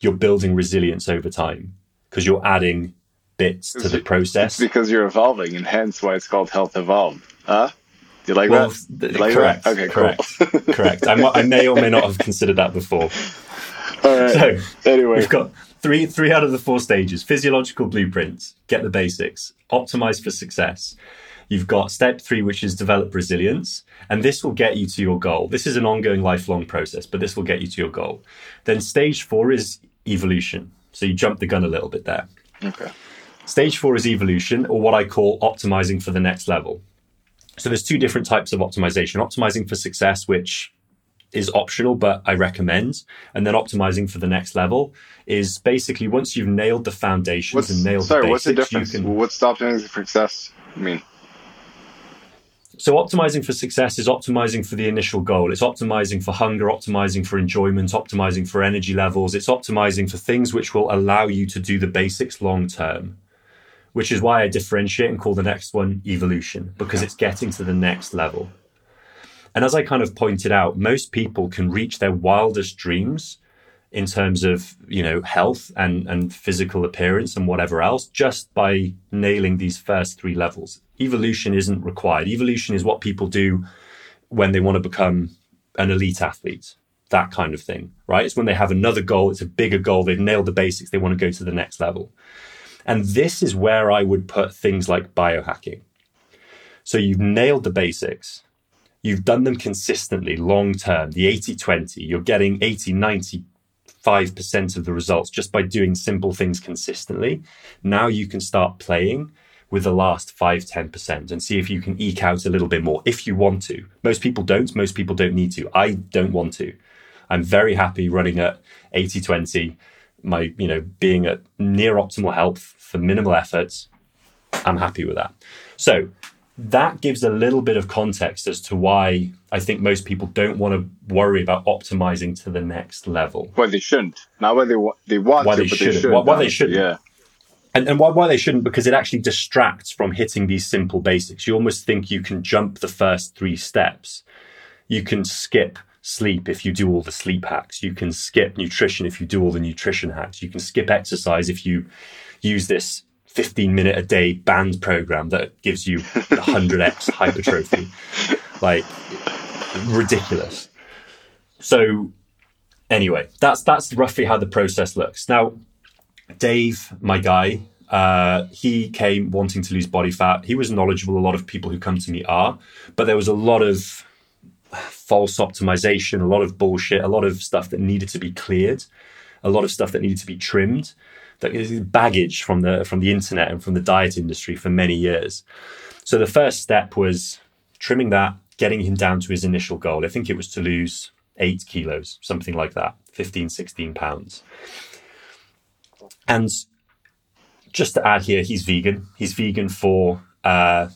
you're 0.00 0.12
building 0.12 0.54
resilience 0.54 1.08
over 1.08 1.30
time 1.30 1.74
because 2.10 2.26
you're 2.26 2.44
adding 2.46 2.94
bits 3.36 3.72
to 3.72 3.88
the 3.88 4.00
process. 4.00 4.54
It's 4.54 4.60
because 4.68 4.90
you're 4.90 5.06
evolving 5.06 5.56
and 5.56 5.66
hence 5.66 6.02
why 6.02 6.14
it's 6.14 6.28
called 6.28 6.50
health 6.50 6.76
Evolve. 6.76 7.26
Huh? 7.44 7.70
Do 8.24 8.32
you 8.32 8.36
like 8.36 8.50
well, 8.50 8.72
that? 8.90 9.12
You 9.12 9.18
like 9.18 9.34
correct. 9.34 9.64
That? 9.64 9.78
Okay, 9.78 9.88
correct. 9.88 10.22
Cool. 10.38 10.74
correct. 10.74 11.06
I, 11.06 11.12
I, 11.12 11.42
may 11.42 11.68
or 11.68 11.76
may 11.76 11.90
not 11.90 12.02
have 12.04 12.18
considered 12.18 12.56
that 12.56 12.72
before. 12.72 13.02
All 14.04 14.20
right. 14.20 14.32
So 14.32 14.58
anyway, 14.84 15.18
we've 15.18 15.28
got 15.28 15.52
three 15.80 16.06
three 16.06 16.32
out 16.32 16.42
of 16.42 16.50
the 16.50 16.58
four 16.58 16.80
stages: 16.80 17.22
physiological 17.22 17.86
blueprints, 17.86 18.56
get 18.66 18.82
the 18.82 18.90
basics, 18.90 19.52
optimize 19.70 20.22
for 20.22 20.30
success. 20.30 20.96
You've 21.48 21.66
got 21.66 21.90
step 21.90 22.20
three, 22.20 22.42
which 22.42 22.64
is 22.64 22.74
develop 22.74 23.14
resilience, 23.14 23.84
and 24.10 24.22
this 24.22 24.42
will 24.42 24.52
get 24.52 24.76
you 24.76 24.86
to 24.86 25.02
your 25.02 25.18
goal. 25.18 25.48
This 25.48 25.66
is 25.66 25.76
an 25.76 25.86
ongoing, 25.86 26.22
lifelong 26.22 26.66
process, 26.66 27.06
but 27.06 27.20
this 27.20 27.36
will 27.36 27.44
get 27.44 27.60
you 27.60 27.68
to 27.68 27.82
your 27.82 27.90
goal. 27.90 28.22
Then 28.64 28.80
stage 28.80 29.22
four 29.22 29.52
is 29.52 29.78
evolution. 30.08 30.72
So 30.92 31.06
you 31.06 31.14
jump 31.14 31.38
the 31.38 31.46
gun 31.46 31.62
a 31.62 31.68
little 31.68 31.88
bit 31.88 32.04
there. 32.04 32.26
Okay. 32.64 32.90
Stage 33.44 33.78
four 33.78 33.94
is 33.94 34.06
evolution, 34.06 34.66
or 34.66 34.80
what 34.80 34.94
I 34.94 35.04
call 35.04 35.38
optimizing 35.40 36.02
for 36.02 36.10
the 36.10 36.20
next 36.20 36.48
level. 36.48 36.82
So 37.58 37.68
there's 37.68 37.84
two 37.84 37.98
different 37.98 38.26
types 38.26 38.52
of 38.52 38.60
optimization. 38.60 39.16
Optimizing 39.16 39.68
for 39.68 39.76
success, 39.76 40.26
which 40.26 40.74
is 41.32 41.50
optional, 41.54 41.94
but 41.94 42.22
I 42.26 42.34
recommend. 42.34 43.04
And 43.34 43.46
then 43.46 43.54
optimizing 43.54 44.10
for 44.10 44.18
the 44.18 44.26
next 44.26 44.56
level 44.56 44.94
is 45.26 45.58
basically 45.58 46.08
once 46.08 46.36
you've 46.36 46.48
nailed 46.48 46.84
the 46.84 46.92
foundations 46.92 47.54
what's, 47.54 47.70
and 47.70 47.84
nailed 47.84 48.04
sorry, 48.04 48.22
the 48.22 48.32
basics, 48.32 48.32
what's 48.32 48.44
the 48.44 48.54
difference? 48.54 48.90
Can, 48.92 49.14
what's 49.14 49.38
optimizing 49.38 49.82
for 49.82 50.00
success 50.00 50.52
mean? 50.74 51.02
So 52.78 52.94
optimizing 52.94 53.44
for 53.44 53.52
success 53.52 53.98
is 53.98 54.06
optimizing 54.06 54.66
for 54.66 54.76
the 54.76 54.86
initial 54.86 55.20
goal. 55.20 55.50
It's 55.50 55.62
optimizing 55.62 56.22
for 56.22 56.32
hunger, 56.32 56.66
optimizing 56.66 57.26
for 57.26 57.38
enjoyment, 57.38 57.92
optimizing 57.92 58.46
for 58.46 58.62
energy 58.62 58.92
levels. 58.92 59.34
It's 59.34 59.48
optimizing 59.48 60.10
for 60.10 60.18
things 60.18 60.52
which 60.52 60.74
will 60.74 60.92
allow 60.92 61.26
you 61.26 61.46
to 61.46 61.58
do 61.58 61.78
the 61.78 61.86
basics 61.86 62.42
long 62.42 62.66
term 62.68 63.18
which 63.96 64.12
is 64.12 64.20
why 64.20 64.42
I 64.42 64.48
differentiate 64.48 65.08
and 65.08 65.18
call 65.18 65.34
the 65.34 65.42
next 65.42 65.72
one 65.72 66.02
evolution 66.04 66.74
because 66.76 67.00
it's 67.00 67.14
getting 67.14 67.48
to 67.52 67.64
the 67.64 67.72
next 67.72 68.12
level. 68.12 68.50
And 69.54 69.64
as 69.64 69.74
I 69.74 69.84
kind 69.84 70.02
of 70.02 70.14
pointed 70.14 70.52
out, 70.52 70.76
most 70.76 71.12
people 71.12 71.48
can 71.48 71.70
reach 71.70 71.98
their 71.98 72.12
wildest 72.12 72.76
dreams 72.76 73.38
in 73.92 74.06
terms 74.06 74.44
of, 74.44 74.74
you 74.88 75.02
know, 75.02 75.22
health 75.22 75.70
and, 75.76 76.06
and 76.08 76.34
physical 76.34 76.84
appearance 76.84 77.36
and 77.36 77.46
whatever 77.46 77.82
else 77.82 78.06
just 78.06 78.52
by 78.52 78.92
nailing 79.12 79.56
these 79.56 79.78
first 79.78 80.20
three 80.20 80.34
levels. 80.34 80.80
Evolution 81.00 81.54
isn't 81.54 81.84
required. 81.84 82.28
Evolution 82.28 82.74
is 82.74 82.84
what 82.84 83.00
people 83.00 83.26
do 83.26 83.64
when 84.28 84.52
they 84.52 84.60
want 84.60 84.76
to 84.76 84.88
become 84.88 85.30
an 85.78 85.90
elite 85.90 86.20
athlete, 86.20 86.74
that 87.10 87.30
kind 87.30 87.54
of 87.54 87.62
thing, 87.62 87.92
right? 88.06 88.26
It's 88.26 88.36
when 88.36 88.46
they 88.46 88.54
have 88.54 88.70
another 88.70 89.02
goal, 89.02 89.30
it's 89.30 89.40
a 89.40 89.46
bigger 89.46 89.78
goal, 89.78 90.04
they've 90.04 90.18
nailed 90.18 90.46
the 90.46 90.52
basics, 90.52 90.90
they 90.90 90.98
want 90.98 91.18
to 91.18 91.24
go 91.24 91.30
to 91.30 91.44
the 91.44 91.52
next 91.52 91.80
level. 91.80 92.12
And 92.84 93.04
this 93.04 93.42
is 93.42 93.54
where 93.54 93.90
I 93.90 94.02
would 94.02 94.28
put 94.28 94.54
things 94.54 94.88
like 94.88 95.14
biohacking. 95.14 95.82
So 96.84 96.98
you've 96.98 97.18
nailed 97.18 97.64
the 97.64 97.70
basics. 97.70 98.42
You've 99.02 99.24
done 99.24 99.44
them 99.44 99.56
consistently, 99.56 100.36
long 100.36 100.72
term, 100.74 101.12
the 101.12 101.26
80 101.26 101.56
20. 101.56 102.02
You're 102.02 102.20
getting 102.20 102.58
80, 102.62 102.92
95% 104.06 104.76
of 104.76 104.84
the 104.84 104.92
results 104.92 105.30
just 105.30 105.52
by 105.52 105.62
doing 105.62 105.94
simple 105.94 106.32
things 106.32 106.60
consistently. 106.60 107.42
Now 107.82 108.06
you 108.06 108.26
can 108.26 108.40
start 108.40 108.78
playing 108.78 109.32
with 109.70 109.82
the 109.82 109.92
last 109.92 110.30
5 110.30 110.64
10% 110.64 111.32
and 111.32 111.42
see 111.42 111.58
if 111.58 111.68
you 111.68 111.80
can 111.82 112.00
eke 112.00 112.22
out 112.22 112.46
a 112.46 112.50
little 112.50 112.68
bit 112.68 112.84
more 112.84 113.02
if 113.04 113.26
you 113.26 113.34
want 113.34 113.62
to. 113.62 113.84
Most 114.04 114.20
people 114.20 114.44
don't. 114.44 114.74
Most 114.76 114.94
people 114.94 115.14
don't 115.14 115.34
need 115.34 115.52
to. 115.52 115.68
I 115.74 115.92
don't 115.94 116.32
want 116.32 116.52
to. 116.54 116.74
I'm 117.28 117.42
very 117.42 117.74
happy 117.74 118.08
running 118.08 118.38
at 118.38 118.60
80 118.92 119.20
20, 119.20 119.76
my, 120.22 120.54
you 120.56 120.68
know, 120.68 120.80
being 121.00 121.26
at 121.26 121.40
near 121.58 121.96
optimal 121.96 122.34
health 122.34 122.74
for 122.78 122.98
minimal 122.98 123.34
efforts. 123.34 123.88
I'm 124.64 124.76
happy 124.76 125.04
with 125.04 125.16
that. 125.16 125.34
So 125.76 126.08
that 126.58 127.00
gives 127.00 127.22
a 127.22 127.30
little 127.30 127.60
bit 127.60 127.76
of 127.76 127.88
context 127.88 128.46
as 128.46 128.60
to 128.62 128.76
why 128.76 129.30
I 129.52 129.60
think 129.60 129.80
most 129.80 130.06
people 130.06 130.28
don't 130.28 130.58
want 130.58 130.74
to 130.74 131.14
worry 131.14 131.42
about 131.42 131.64
optimizing 131.66 132.40
to 132.44 132.50
the 132.50 132.62
next 132.62 133.06
level. 133.06 133.52
Why 133.54 133.66
they 133.66 133.78
shouldn't. 133.78 134.18
Now, 134.40 134.54
why 134.54 134.64
they, 134.64 134.76
they 135.06 135.18
want 135.18 135.46
why 135.46 135.56
to, 135.56 135.62
they 135.62 135.68
but 135.68 135.78
shouldn't. 135.78 135.94
they 135.94 136.00
should. 136.00 136.12
Why, 136.12 136.20
why 136.20 136.36
they 136.36 136.48
shouldn't. 136.48 136.78
Yeah. 136.78 136.96
And, 137.74 137.86
and 137.88 137.98
why, 137.98 138.08
why 138.08 138.26
they 138.26 138.38
shouldn't, 138.38 138.64
because 138.64 138.86
it 138.86 138.94
actually 138.94 139.18
distracts 139.18 139.90
from 139.90 140.12
hitting 140.12 140.46
these 140.46 140.66
simple 140.66 141.00
basics. 141.00 141.46
You 141.46 141.52
almost 141.52 141.84
think 141.84 142.10
you 142.10 142.22
can 142.22 142.42
jump 142.42 142.78
the 142.78 142.88
first 142.88 143.36
three 143.36 143.56
steps. 143.56 144.22
You 144.88 145.02
can 145.02 145.24
skip 145.24 145.78
sleep 146.00 146.48
if 146.48 146.64
you 146.64 146.72
do 146.72 146.90
all 146.90 147.02
the 147.02 147.12
sleep 147.12 147.44
hacks. 147.44 147.82
You 147.82 147.92
can 147.92 148.12
skip 148.12 148.56
nutrition 148.56 149.04
if 149.04 149.20
you 149.20 149.26
do 149.26 149.42
all 149.42 149.50
the 149.50 149.60
nutrition 149.60 150.08
hacks. 150.08 150.40
You 150.40 150.48
can 150.48 150.60
skip 150.60 150.88
exercise 150.88 151.50
if 151.50 151.66
you 151.66 151.84
use 152.40 152.66
this 152.66 153.02
15 153.36 153.74
minute 153.74 153.98
a 153.98 154.02
day 154.02 154.32
band 154.32 154.80
program 154.80 155.28
that 155.28 155.60
gives 155.60 155.86
you 155.86 155.98
100x 155.98 157.10
hypertrophy. 157.20 157.88
Like 158.62 158.84
ridiculous. 159.94 160.70
So 161.60 162.12
anyway, 162.88 163.28
that's 163.38 163.62
that's 163.62 163.92
roughly 163.92 164.24
how 164.24 164.38
the 164.38 164.46
process 164.46 164.96
looks. 164.96 165.28
Now, 165.28 165.52
Dave, 166.38 166.90
my 167.02 167.18
guy, 167.18 167.60
uh, 167.90 168.46
he 168.46 168.88
came 168.88 169.30
wanting 169.30 169.60
to 169.62 169.74
lose 169.74 169.86
body 169.86 170.10
fat. 170.10 170.46
He 170.46 170.54
was 170.54 170.70
knowledgeable. 170.70 171.18
A 171.18 171.20
lot 171.20 171.34
of 171.34 171.46
people 171.46 171.70
who 171.70 171.78
come 171.78 171.98
to 171.98 172.10
me 172.10 172.24
are, 172.24 172.58
but 172.96 173.04
there 173.04 173.16
was 173.16 173.28
a 173.28 173.34
lot 173.34 173.60
of 173.60 174.02
false 174.72 175.36
optimization, 175.36 176.22
a 176.22 176.26
lot 176.26 176.40
of 176.40 176.56
bullshit, 176.56 177.04
a 177.04 177.08
lot 177.08 177.24
of 177.24 177.42
stuff 177.42 177.68
that 177.68 177.80
needed 177.80 178.08
to 178.08 178.18
be 178.18 178.32
cleared, 178.32 178.84
a 179.44 179.50
lot 179.50 179.62
of 179.62 179.70
stuff 179.70 179.92
that 179.92 180.00
needed 180.00 180.18
to 180.18 180.26
be 180.26 180.38
trimmed. 180.38 180.94
That 181.40 181.54
is 181.54 181.80
baggage 181.80 182.42
from 182.42 182.60
the 182.62 182.84
from 182.84 183.00
the 183.00 183.12
internet 183.12 183.50
and 183.50 183.62
from 183.62 183.74
the 183.74 183.80
diet 183.80 184.16
industry 184.16 184.56
for 184.56 184.70
many 184.70 184.94
years. 184.94 185.42
So 186.04 186.18
the 186.18 186.26
first 186.26 186.62
step 186.62 186.96
was 186.96 187.38
trimming 187.78 188.10
that, 188.10 188.34
getting 188.56 188.80
him 188.80 188.94
down 188.94 189.20
to 189.20 189.28
his 189.28 189.44
initial 189.44 189.76
goal. 189.76 190.04
I 190.04 190.08
think 190.08 190.30
it 190.30 190.36
was 190.36 190.48
to 190.52 190.62
lose 190.62 191.10
eight 191.38 191.64
kilos, 191.66 192.18
something 192.22 192.54
like 192.54 192.72
that, 192.74 192.94
15, 193.12 193.50
16 193.50 193.92
pounds. 193.92 194.42
And 196.28 196.48
just 197.72 197.94
to 197.94 198.06
add 198.06 198.22
here, 198.22 198.42
he's 198.42 198.62
vegan. 198.62 199.08
He's 199.18 199.34
vegan 199.34 199.68
for 199.68 200.22
uh, 200.44 200.88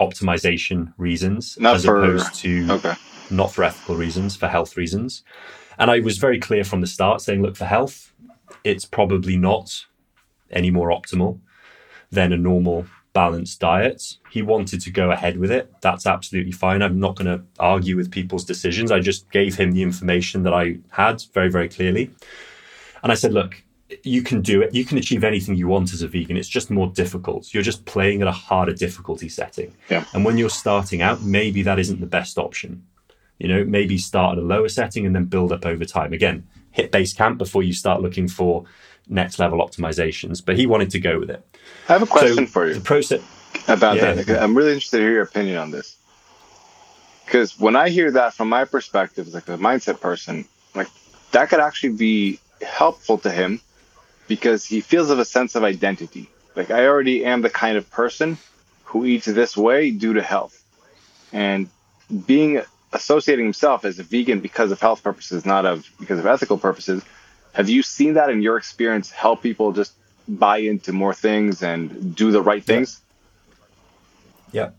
optimization 0.00 0.92
reasons, 0.98 1.56
Not 1.60 1.76
as 1.76 1.84
for- 1.84 1.96
opposed 1.98 2.34
to 2.36 2.66
Okay. 2.72 2.94
not 3.30 3.52
for 3.52 3.64
ethical 3.64 3.96
reasons, 3.96 4.36
for 4.36 4.48
health 4.48 4.76
reasons. 4.76 5.22
And 5.78 5.90
I 5.90 6.00
was 6.00 6.18
very 6.18 6.38
clear 6.40 6.64
from 6.64 6.80
the 6.80 6.86
start 6.86 7.20
saying, 7.20 7.42
look, 7.42 7.56
for 7.56 7.64
health, 7.64 8.12
it's 8.68 8.84
probably 8.84 9.36
not 9.36 9.86
any 10.50 10.70
more 10.70 10.90
optimal 10.90 11.40
than 12.10 12.32
a 12.32 12.36
normal 12.36 12.86
balanced 13.12 13.60
diet. 13.60 14.16
He 14.30 14.42
wanted 14.42 14.80
to 14.82 14.90
go 14.90 15.10
ahead 15.10 15.38
with 15.38 15.50
it. 15.50 15.72
That's 15.80 16.06
absolutely 16.06 16.52
fine. 16.52 16.82
I'm 16.82 17.00
not 17.00 17.16
going 17.16 17.26
to 17.26 17.44
argue 17.58 17.96
with 17.96 18.10
people's 18.10 18.44
decisions. 18.44 18.92
I 18.92 19.00
just 19.00 19.30
gave 19.30 19.56
him 19.56 19.72
the 19.72 19.82
information 19.82 20.42
that 20.44 20.54
I 20.54 20.78
had 20.90 21.22
very, 21.32 21.50
very 21.50 21.68
clearly. 21.68 22.10
And 23.02 23.10
I 23.10 23.14
said, 23.14 23.32
look, 23.32 23.62
you 24.02 24.22
can 24.22 24.42
do 24.42 24.60
it. 24.60 24.74
You 24.74 24.84
can 24.84 24.98
achieve 24.98 25.24
anything 25.24 25.56
you 25.56 25.68
want 25.68 25.92
as 25.94 26.02
a 26.02 26.08
vegan. 26.08 26.36
It's 26.36 26.48
just 26.48 26.70
more 26.70 26.88
difficult. 26.88 27.54
You're 27.54 27.62
just 27.62 27.84
playing 27.86 28.20
at 28.22 28.28
a 28.28 28.32
harder 28.32 28.74
difficulty 28.74 29.28
setting. 29.28 29.74
Yeah. 29.88 30.04
And 30.12 30.24
when 30.24 30.36
you're 30.36 30.50
starting 30.50 31.00
out, 31.00 31.22
maybe 31.22 31.62
that 31.62 31.78
isn't 31.78 32.00
the 32.00 32.06
best 32.06 32.38
option. 32.38 32.86
You 33.38 33.48
know, 33.48 33.64
maybe 33.64 33.96
start 33.98 34.36
at 34.36 34.44
a 34.44 34.46
lower 34.46 34.68
setting 34.68 35.06
and 35.06 35.14
then 35.14 35.24
build 35.24 35.52
up 35.52 35.64
over 35.64 35.84
time. 35.84 36.12
Again, 36.12 36.46
hit 36.78 36.92
base 36.92 37.12
camp 37.12 37.38
before 37.38 37.62
you 37.62 37.72
start 37.72 38.00
looking 38.00 38.28
for 38.28 38.64
next 39.08 39.38
level 39.38 39.58
optimizations. 39.58 40.42
But 40.44 40.56
he 40.56 40.66
wanted 40.66 40.90
to 40.90 41.00
go 41.00 41.18
with 41.18 41.30
it. 41.30 41.44
I 41.88 41.92
have 41.94 42.02
a 42.02 42.06
question 42.06 42.46
So 42.46 42.52
for 42.52 42.68
you 42.68 42.74
The 42.74 42.80
process. 42.80 43.20
about 43.66 43.96
Yeah. 43.96 44.14
that. 44.14 44.42
I'm 44.42 44.56
really 44.56 44.72
interested 44.72 44.98
to 44.98 45.02
hear 45.02 45.12
your 45.12 45.22
opinion 45.22 45.56
on 45.58 45.70
this. 45.70 45.96
Because 47.24 47.58
when 47.58 47.76
I 47.76 47.90
hear 47.90 48.10
that 48.12 48.32
from 48.32 48.48
my 48.48 48.64
perspective, 48.64 49.26
as 49.26 49.34
like 49.34 49.48
a 49.48 49.58
mindset 49.58 50.00
person, 50.00 50.46
like 50.74 50.88
that 51.32 51.50
could 51.50 51.60
actually 51.60 51.94
be 52.08 52.38
helpful 52.62 53.18
to 53.18 53.30
him 53.30 53.60
because 54.28 54.64
he 54.64 54.80
feels 54.80 55.10
of 55.10 55.18
a 55.18 55.24
sense 55.24 55.54
of 55.54 55.64
identity. 55.64 56.30
Like 56.54 56.70
I 56.70 56.86
already 56.86 57.24
am 57.24 57.42
the 57.42 57.50
kind 57.50 57.76
of 57.76 57.90
person 57.90 58.38
who 58.84 59.04
eats 59.04 59.26
this 59.26 59.56
way 59.56 59.90
due 59.90 60.14
to 60.14 60.22
health, 60.22 60.54
and 61.32 61.68
being 62.26 62.62
associating 62.92 63.44
himself 63.44 63.84
as 63.84 63.98
a 63.98 64.02
vegan 64.02 64.40
because 64.40 64.72
of 64.72 64.80
health 64.80 65.02
purposes, 65.02 65.44
not 65.44 65.66
of 65.66 65.88
because 65.98 66.18
of 66.18 66.26
ethical 66.26 66.58
purposes. 66.58 67.02
Have 67.52 67.68
you 67.68 67.82
seen 67.82 68.14
that 68.14 68.30
in 68.30 68.42
your 68.42 68.56
experience 68.56 69.10
help 69.10 69.42
people 69.42 69.72
just 69.72 69.92
buy 70.28 70.58
into 70.58 70.92
more 70.92 71.14
things 71.14 71.62
and 71.62 72.14
do 72.14 72.30
the 72.30 72.42
right 72.42 72.62
things? 72.62 73.00
Yeah. 74.52 74.70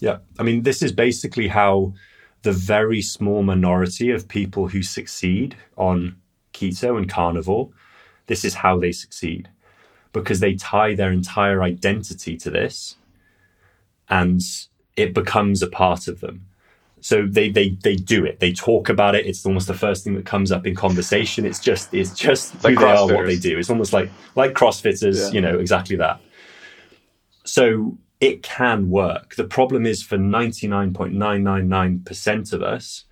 Yeah. 0.00 0.18
I 0.38 0.42
mean, 0.42 0.62
this 0.62 0.82
is 0.82 0.92
basically 0.92 1.48
how 1.48 1.94
the 2.42 2.52
very 2.52 3.02
small 3.02 3.42
minority 3.42 4.10
of 4.10 4.28
people 4.28 4.68
who 4.68 4.82
succeed 4.82 5.56
on 5.76 6.16
keto 6.52 6.96
and 6.96 7.08
carnivore, 7.08 7.70
this 8.26 8.44
is 8.44 8.54
how 8.54 8.78
they 8.78 8.92
succeed 8.92 9.48
because 10.12 10.40
they 10.40 10.54
tie 10.54 10.94
their 10.94 11.10
entire 11.10 11.62
identity 11.62 12.36
to 12.36 12.50
this 12.50 12.96
and 14.08 14.40
it 14.96 15.12
becomes 15.12 15.62
a 15.62 15.66
part 15.66 16.06
of 16.06 16.20
them. 16.20 16.46
So 17.04 17.26
they, 17.28 17.50
they, 17.50 17.68
they 17.82 17.96
do 17.96 18.24
it. 18.24 18.40
They 18.40 18.54
talk 18.54 18.88
about 18.88 19.14
it. 19.14 19.26
It's 19.26 19.44
almost 19.44 19.66
the 19.66 19.74
first 19.74 20.04
thing 20.04 20.14
that 20.14 20.24
comes 20.24 20.50
up 20.50 20.66
in 20.66 20.74
conversation. 20.74 21.44
It's 21.44 21.60
just 21.60 21.92
it's 21.92 22.14
just 22.14 22.64
Like 22.64 22.72
who 22.74 22.80
they 22.80 22.86
are, 22.92 23.06
what 23.06 23.26
they 23.26 23.36
do. 23.38 23.58
It's 23.58 23.68
almost 23.68 23.92
like 23.92 24.10
like 24.36 24.54
CrossFitters, 24.54 25.26
Yeah. 25.26 25.30
you 25.34 25.42
know, 25.42 25.58
exactly 25.58 25.96
that. 25.96 26.18
So 27.44 27.98
it 28.20 28.42
can 28.42 28.88
work. 28.88 29.34
The 29.34 29.44
problem 29.44 29.84
is 29.84 30.02
for 30.02 30.16
99.999% 30.16 32.52
of 32.54 32.62
us, 32.62 33.04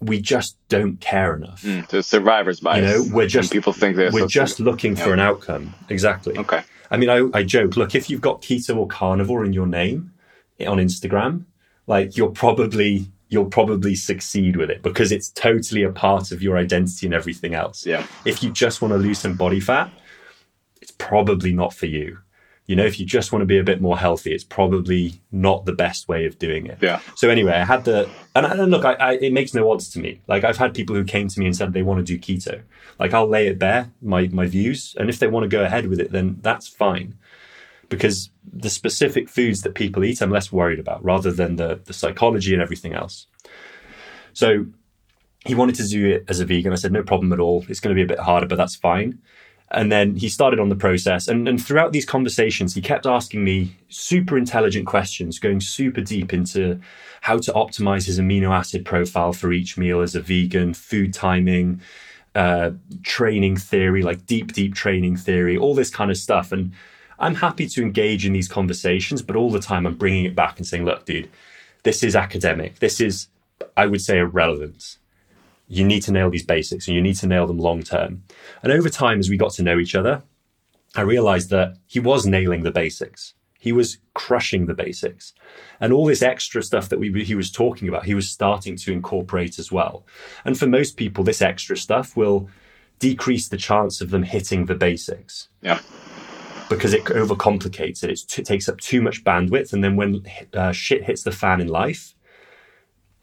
we 0.00 0.20
just 0.20 0.56
don't 0.68 1.00
care 1.00 1.36
enough. 1.36 1.62
Mm, 1.62 1.86
the 1.88 2.02
survivor's 2.02 2.58
bias. 2.58 2.78
You 2.78 2.86
know, 3.08 3.14
we're 3.14 3.28
just- 3.28 3.52
people 3.52 3.72
think 3.72 3.94
they're 3.94 4.10
We're 4.10 4.26
just 4.26 4.58
looking 4.58 4.96
for 4.96 5.08
Yeah. 5.10 5.14
an 5.14 5.20
outcome. 5.20 5.74
Exactly. 5.88 6.36
okay. 6.38 6.62
I 6.90 6.96
mean, 6.96 7.08
I, 7.08 7.28
I 7.34 7.44
joke, 7.44 7.76
look, 7.76 7.94
if 7.94 8.10
you've 8.10 8.20
got 8.20 8.42
keto 8.42 8.76
or 8.76 8.88
carnivore 8.88 9.44
in 9.44 9.52
your 9.52 9.66
name 9.66 10.10
on 10.66 10.78
Instagram, 10.78 11.44
like 11.86 12.16
you're 12.16 12.30
probably 12.30 13.06
you'll 13.28 13.46
probably 13.46 13.94
succeed 13.94 14.56
with 14.56 14.70
it 14.70 14.82
because 14.82 15.10
it's 15.10 15.30
totally 15.30 15.82
a 15.82 15.90
part 15.90 16.30
of 16.30 16.42
your 16.42 16.56
identity 16.56 17.06
and 17.06 17.14
everything 17.14 17.54
else. 17.54 17.84
Yeah. 17.84 18.06
If 18.24 18.42
you 18.42 18.50
just 18.50 18.80
want 18.80 18.92
to 18.92 18.98
lose 18.98 19.18
some 19.18 19.34
body 19.34 19.60
fat, 19.60 19.90
it's 20.80 20.92
probably 20.92 21.52
not 21.52 21.74
for 21.74 21.86
you. 21.86 22.18
You 22.66 22.74
know, 22.74 22.84
if 22.84 22.98
you 22.98 23.06
just 23.06 23.32
want 23.32 23.42
to 23.42 23.46
be 23.46 23.58
a 23.58 23.64
bit 23.64 23.80
more 23.80 23.96
healthy, 23.96 24.32
it's 24.32 24.42
probably 24.42 25.20
not 25.30 25.66
the 25.66 25.72
best 25.72 26.08
way 26.08 26.26
of 26.26 26.36
doing 26.38 26.66
it. 26.66 26.78
Yeah. 26.80 27.00
So 27.14 27.30
anyway, 27.30 27.52
I 27.52 27.64
had 27.64 27.84
the 27.84 28.10
and, 28.34 28.44
and 28.44 28.70
look, 28.70 28.84
I, 28.84 28.94
I, 28.94 29.12
it 29.14 29.32
makes 29.32 29.54
no 29.54 29.70
odds 29.70 29.88
to 29.90 30.00
me. 30.00 30.20
Like 30.26 30.42
I've 30.42 30.56
had 30.56 30.74
people 30.74 30.96
who 30.96 31.04
came 31.04 31.28
to 31.28 31.38
me 31.38 31.46
and 31.46 31.56
said 31.56 31.72
they 31.72 31.82
want 31.82 32.04
to 32.04 32.04
do 32.04 32.18
keto. 32.18 32.62
Like 32.98 33.14
I'll 33.14 33.28
lay 33.28 33.46
it 33.46 33.58
bare, 33.58 33.92
my 34.02 34.26
my 34.28 34.46
views, 34.46 34.96
and 34.98 35.08
if 35.08 35.20
they 35.20 35.28
want 35.28 35.44
to 35.44 35.48
go 35.48 35.64
ahead 35.64 35.86
with 35.86 36.00
it, 36.00 36.10
then 36.10 36.38
that's 36.42 36.66
fine. 36.66 37.14
Because 37.88 38.30
the 38.52 38.70
specific 38.70 39.28
foods 39.28 39.62
that 39.62 39.74
people 39.74 40.04
eat, 40.04 40.20
I'm 40.20 40.30
less 40.30 40.50
worried 40.50 40.80
about, 40.80 41.04
rather 41.04 41.30
than 41.32 41.56
the 41.56 41.80
the 41.84 41.92
psychology 41.92 42.52
and 42.52 42.62
everything 42.62 42.94
else. 42.94 43.26
So 44.32 44.66
he 45.44 45.54
wanted 45.54 45.76
to 45.76 45.88
do 45.88 46.08
it 46.08 46.24
as 46.28 46.40
a 46.40 46.44
vegan. 46.44 46.72
I 46.72 46.76
said 46.76 46.92
no 46.92 47.02
problem 47.02 47.32
at 47.32 47.40
all. 47.40 47.64
It's 47.68 47.80
going 47.80 47.94
to 47.94 47.98
be 47.98 48.02
a 48.02 48.16
bit 48.16 48.18
harder, 48.18 48.46
but 48.46 48.56
that's 48.56 48.74
fine. 48.74 49.18
And 49.70 49.90
then 49.90 50.16
he 50.16 50.28
started 50.28 50.60
on 50.60 50.68
the 50.68 50.76
process. 50.76 51.28
And, 51.28 51.48
and 51.48 51.64
throughout 51.64 51.92
these 51.92 52.04
conversations, 52.04 52.74
he 52.74 52.80
kept 52.80 53.06
asking 53.06 53.42
me 53.44 53.76
super 53.88 54.38
intelligent 54.38 54.86
questions, 54.86 55.38
going 55.38 55.60
super 55.60 56.00
deep 56.00 56.32
into 56.32 56.80
how 57.20 57.38
to 57.38 57.52
optimize 57.52 58.06
his 58.06 58.20
amino 58.20 58.50
acid 58.50 58.84
profile 58.84 59.32
for 59.32 59.52
each 59.52 59.76
meal 59.76 60.00
as 60.00 60.14
a 60.14 60.20
vegan, 60.20 60.74
food 60.74 61.12
timing, 61.12 61.80
uh, 62.34 62.70
training 63.02 63.56
theory, 63.56 64.02
like 64.02 64.26
deep, 64.26 64.52
deep 64.52 64.74
training 64.74 65.16
theory, 65.16 65.56
all 65.56 65.74
this 65.74 65.90
kind 65.90 66.10
of 66.10 66.16
stuff. 66.16 66.52
And 66.52 66.72
I'm 67.18 67.36
happy 67.36 67.68
to 67.68 67.82
engage 67.82 68.26
in 68.26 68.32
these 68.32 68.48
conversations, 68.48 69.22
but 69.22 69.36
all 69.36 69.50
the 69.50 69.60
time 69.60 69.86
I'm 69.86 69.96
bringing 69.96 70.24
it 70.24 70.34
back 70.34 70.58
and 70.58 70.66
saying, 70.66 70.84
look, 70.84 71.06
dude, 71.06 71.30
this 71.82 72.02
is 72.02 72.14
academic. 72.14 72.78
This 72.78 73.00
is, 73.00 73.28
I 73.76 73.86
would 73.86 74.00
say, 74.00 74.18
irrelevant 74.18 74.98
you 75.68 75.84
need 75.84 76.02
to 76.02 76.12
nail 76.12 76.30
these 76.30 76.44
basics 76.44 76.86
and 76.86 76.94
you 76.94 77.02
need 77.02 77.16
to 77.16 77.26
nail 77.26 77.46
them 77.46 77.58
long 77.58 77.82
term. 77.82 78.22
And 78.62 78.72
over 78.72 78.88
time, 78.88 79.18
as 79.18 79.28
we 79.28 79.36
got 79.36 79.52
to 79.52 79.62
know 79.62 79.78
each 79.78 79.94
other, 79.94 80.22
I 80.94 81.02
realized 81.02 81.50
that 81.50 81.76
he 81.86 82.00
was 82.00 82.26
nailing 82.26 82.62
the 82.62 82.70
basics. 82.70 83.34
He 83.58 83.72
was 83.72 83.98
crushing 84.14 84.66
the 84.66 84.74
basics. 84.74 85.32
And 85.80 85.92
all 85.92 86.06
this 86.06 86.22
extra 86.22 86.62
stuff 86.62 86.88
that 86.88 87.00
we, 87.00 87.24
he 87.24 87.34
was 87.34 87.50
talking 87.50 87.88
about, 87.88 88.04
he 88.04 88.14
was 88.14 88.30
starting 88.30 88.76
to 88.76 88.92
incorporate 88.92 89.58
as 89.58 89.72
well. 89.72 90.06
And 90.44 90.56
for 90.58 90.66
most 90.66 90.96
people, 90.96 91.24
this 91.24 91.42
extra 91.42 91.76
stuff 91.76 92.16
will 92.16 92.48
decrease 92.98 93.48
the 93.48 93.56
chance 93.56 94.00
of 94.00 94.10
them 94.10 94.22
hitting 94.22 94.66
the 94.66 94.74
basics. 94.74 95.48
Yeah. 95.62 95.80
Because 96.68 96.92
it 96.92 97.04
overcomplicates 97.04 98.02
it. 98.02 98.38
it 98.38 98.44
takes 98.44 98.68
up 98.68 98.78
too 98.78 99.00
much 99.00 99.22
bandwidth. 99.22 99.72
And 99.72 99.84
then 99.84 99.96
when 99.96 100.26
uh, 100.52 100.72
shit 100.72 101.04
hits 101.04 101.22
the 101.22 101.30
fan 101.30 101.60
in 101.60 101.68
life, 101.68 102.14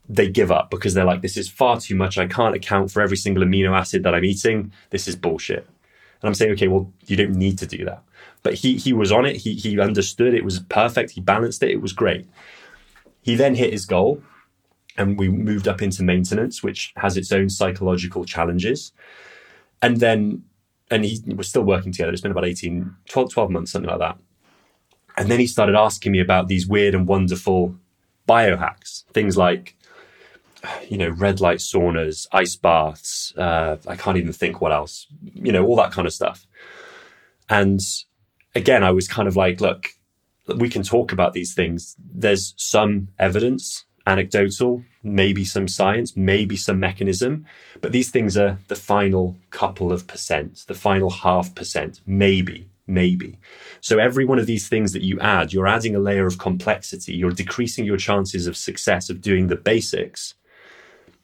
they 0.08 0.30
give 0.30 0.52
up 0.52 0.70
because 0.70 0.94
they're 0.94 1.06
like, 1.06 1.22
this 1.22 1.38
is 1.38 1.50
far 1.50 1.80
too 1.80 1.96
much. 1.96 2.18
I 2.18 2.28
can't 2.28 2.56
account 2.56 2.92
for 2.92 3.02
every 3.02 3.18
single 3.18 3.44
amino 3.44 3.78
acid 3.78 4.04
that 4.04 4.14
I'm 4.14 4.24
eating. 4.24 4.72
This 4.90 5.08
is 5.08 5.16
bullshit. 5.16 5.68
And 6.22 6.30
I'm 6.30 6.34
saying, 6.34 6.54
okay, 6.54 6.68
well, 6.68 6.92
you 7.06 7.16
don't 7.16 7.36
need 7.36 7.58
to 7.60 7.68
do 7.68 7.84
that. 7.86 8.04
But 8.44 8.56
he 8.56 8.78
he 8.78 8.94
was 8.94 9.12
on 9.12 9.26
it. 9.26 9.38
He 9.38 9.56
he 9.56 9.80
understood 9.80 10.34
it 10.34 10.44
was 10.44 10.60
perfect. 10.60 11.12
He 11.12 11.22
balanced 11.22 11.64
it. 11.64 11.72
It 11.72 11.82
was 11.82 11.94
great. 11.94 12.28
He 13.22 13.36
then 13.36 13.56
hit 13.56 13.72
his 13.72 13.86
goal, 13.86 14.22
and 14.98 15.18
we 15.18 15.30
moved 15.30 15.68
up 15.68 15.82
into 15.82 16.04
maintenance, 16.04 16.62
which 16.62 16.94
has 16.98 17.16
its 17.16 17.32
own 17.32 17.50
psychological 17.50 18.26
challenges. 18.26 18.92
And 19.82 19.98
then, 19.98 20.44
and 20.94 21.06
he 21.06 21.22
was 21.36 21.50
still 21.50 21.64
working 21.64 21.92
together. 21.92 22.12
It's 22.12 22.22
been 22.22 22.32
about 22.32 22.46
18, 22.46 22.96
12, 23.10 23.32
12 23.32 23.50
months, 23.50 23.72
something 23.72 23.90
like 23.90 24.00
that. 24.00 24.18
And 25.18 25.30
then 25.30 25.40
he 25.40 25.48
started 25.48 25.76
asking 25.76 26.12
me 26.12 26.20
about 26.20 26.48
these 26.48 26.68
weird 26.68 26.96
and 26.96 27.08
wonderful 27.08 27.76
biohacks, 28.28 29.04
things 29.14 29.38
like 29.38 29.76
you 30.88 30.98
know, 30.98 31.10
red 31.10 31.42
light 31.42 31.60
saunas, 31.60 32.28
ice 32.32 32.56
baths. 32.56 33.34
Uh, 33.38 33.78
I 33.88 33.96
can't 33.96 34.18
even 34.18 34.34
think 34.34 34.62
what 34.62 34.72
else, 34.72 35.08
you 35.34 35.52
know, 35.52 35.66
all 35.66 35.76
that 35.78 35.92
kind 35.92 36.08
of 36.08 36.14
stuff. 36.14 36.46
And 37.50 37.80
again, 38.56 38.84
I 38.84 38.92
was 38.92 39.08
kind 39.08 39.28
of 39.28 39.36
like, 39.36 39.60
look, 39.60 39.90
we 40.56 40.70
can 40.70 40.84
talk 40.84 41.12
about 41.12 41.34
these 41.34 41.54
things. 41.54 41.96
There's 42.00 42.54
some 42.58 43.10
evidence, 43.20 43.86
anecdotal, 44.06 44.84
maybe 45.02 45.46
some 45.46 45.68
science, 45.68 46.16
maybe 46.16 46.56
some 46.56 46.80
mechanism, 46.80 47.46
but 47.82 47.92
these 47.92 48.12
things 48.12 48.38
are 48.38 48.60
the 48.68 48.76
final 48.76 49.38
couple 49.50 49.92
of 49.92 50.08
percent, 50.08 50.64
the 50.68 50.74
final 50.74 51.10
half 51.10 51.56
percent, 51.56 52.02
maybe, 52.06 52.68
maybe. 52.88 53.40
So 53.82 54.00
every 54.00 54.26
one 54.26 54.40
of 54.40 54.46
these 54.46 54.68
things 54.68 54.94
that 54.94 55.04
you 55.04 55.20
add, 55.20 55.54
you're 55.54 55.68
adding 55.68 55.96
a 55.96 56.00
layer 56.00 56.26
of 56.26 56.38
complexity. 56.38 57.14
You're 57.14 57.32
decreasing 57.32 57.86
your 57.86 57.98
chances 57.98 58.48
of 58.48 58.58
success 58.58 59.10
of 59.10 59.22
doing 59.22 59.48
the 59.48 59.56
basics 59.56 60.36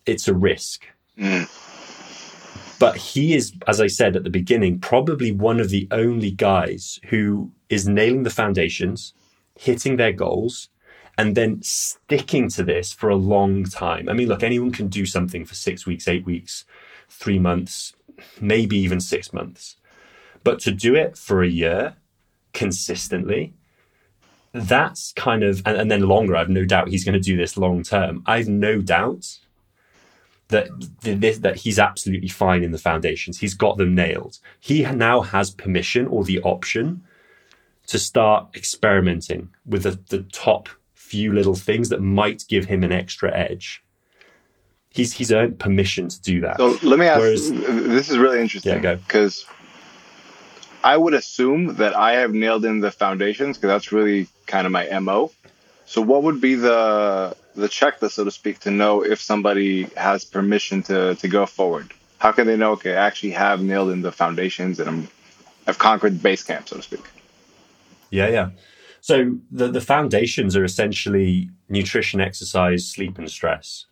it's 0.09 0.27
a 0.27 0.33
risk. 0.33 0.86
Mm. 1.17 1.48
But 2.79 2.95
he 2.95 3.36
is, 3.36 3.53
as 3.67 3.81
I 3.81 3.88
said 3.88 4.15
at 4.15 4.24
the 4.24 4.29
beginning, 4.29 4.79
probably 4.79 5.31
one 5.31 5.59
of 5.59 5.69
the 5.69 5.88
only 5.91 6.31
guys 6.31 7.00
who 7.09 7.51
is 7.69 7.88
nailing 7.88 8.24
the 8.24 8.29
foundations, 8.29 9.13
hitting 9.57 9.98
their 9.98 10.13
goals, 10.13 10.69
and 11.19 11.35
then 11.35 11.61
sticking 11.61 12.47
to 12.47 12.63
this 12.63 12.93
for 12.93 13.09
a 13.09 13.15
long 13.15 13.65
time. 13.65 14.07
I 14.07 14.13
mean, 14.13 14.29
look, 14.29 14.41
anyone 14.41 14.71
can 14.71 14.88
do 14.88 15.05
something 15.05 15.43
for 15.43 15.53
six 15.53 15.85
weeks, 15.85 16.07
eight 16.07 16.25
weeks, 16.25 16.63
three 17.09 17.38
months, 17.38 17.91
maybe 18.39 18.77
even 18.77 19.01
six 19.01 19.33
months. 19.33 19.75
But 20.45 20.59
to 20.61 20.71
do 20.71 20.95
it 20.95 21.17
for 21.17 21.43
a 21.43 21.49
year 21.49 21.97
consistently, 22.53 23.53
that's 24.53 25.11
kind 25.11 25.43
of, 25.43 25.61
and, 25.65 25.75
and 25.75 25.91
then 25.91 26.07
longer, 26.07 26.38
I've 26.38 26.47
no 26.47 26.63
doubt 26.63 26.88
he's 26.88 27.03
going 27.03 27.21
to 27.21 27.29
do 27.31 27.35
this 27.35 27.57
long 27.57 27.83
term. 27.83 28.23
I've 28.25 28.47
no 28.47 28.79
doubt 28.79 29.39
that 30.47 30.69
that 31.41 31.57
he's 31.57 31.77
absolutely 31.77 32.29
fine 32.29 32.63
in 32.63 32.71
the 32.71 32.77
foundations. 32.77 33.39
He's 33.39 33.55
got 33.55 33.75
them 33.75 33.93
nailed. 33.93 34.39
He 34.61 34.83
now 34.83 35.19
has 35.19 35.51
permission 35.51 36.07
or 36.07 36.23
the 36.23 36.39
option 36.43 37.03
to 37.88 37.99
start 37.99 38.47
experimenting 38.55 39.49
with 39.65 39.83
the, 39.83 39.99
the 40.07 40.23
top 40.31 40.69
few 41.09 41.33
little 41.33 41.55
things 41.55 41.89
that 41.89 42.01
might 42.01 42.45
give 42.47 42.65
him 42.65 42.84
an 42.84 42.91
extra 42.91 43.36
edge. 43.36 43.84
He's 44.91 45.13
he's 45.13 45.31
earned 45.31 45.60
permission 45.60 46.10
to 46.10 46.21
do 46.21 46.41
that. 46.41 46.57
So 46.57 46.77
let 46.84 46.99
me 46.99 47.05
ask. 47.05 47.19
Whereas, 47.19 47.51
this 47.51 48.10
is 48.10 48.17
really 48.17 48.41
interesting. 48.41 48.73
Yeah, 48.73 48.79
go. 48.79 48.95
Because 48.95 49.45
I 50.84 50.95
would 50.97 51.13
assume 51.13 51.75
that 51.75 51.95
I 51.95 52.13
have 52.13 52.34
nailed 52.34 52.65
in 52.65 52.79
the 52.79 52.91
foundations 52.91 53.57
because 53.57 53.69
that's 53.69 53.91
really 53.91 54.27
kind 54.47 54.65
of 54.65 54.71
my 54.71 54.88
mo. 54.99 55.31
So 55.86 56.01
what 56.01 56.23
would 56.23 56.39
be 56.39 56.55
the 56.55 57.36
the 57.55 57.67
checklist, 57.67 58.12
so 58.12 58.23
to 58.23 58.31
speak, 58.31 58.60
to 58.60 58.71
know 58.71 59.03
if 59.03 59.19
somebody 59.21 59.84
has 59.97 60.25
permission 60.25 60.84
to 60.84 61.15
to 61.15 61.27
go 61.27 61.45
forward? 61.45 61.93
How 62.19 62.31
can 62.31 62.47
they 62.47 62.57
know? 62.57 62.71
Okay, 62.73 62.93
I 62.93 63.05
actually 63.05 63.31
have 63.31 63.62
nailed 63.62 63.89
in 63.89 64.01
the 64.01 64.12
foundations 64.12 64.79
and 64.79 64.89
I'm 64.89 65.07
I've 65.67 65.79
conquered 65.79 66.21
base 66.21 66.43
camp, 66.43 66.69
so 66.69 66.77
to 66.77 66.84
speak. 66.84 67.05
Yeah, 68.12 68.29
yeah. 68.29 68.49
So 69.01 69.38
the 69.51 69.67
the 69.67 69.81
foundations 69.81 70.55
are 70.55 70.63
essentially 70.63 71.49
nutrition, 71.69 72.21
exercise, 72.21 72.85
sleep, 72.85 73.17
and 73.17 73.29
stress. 73.29 73.85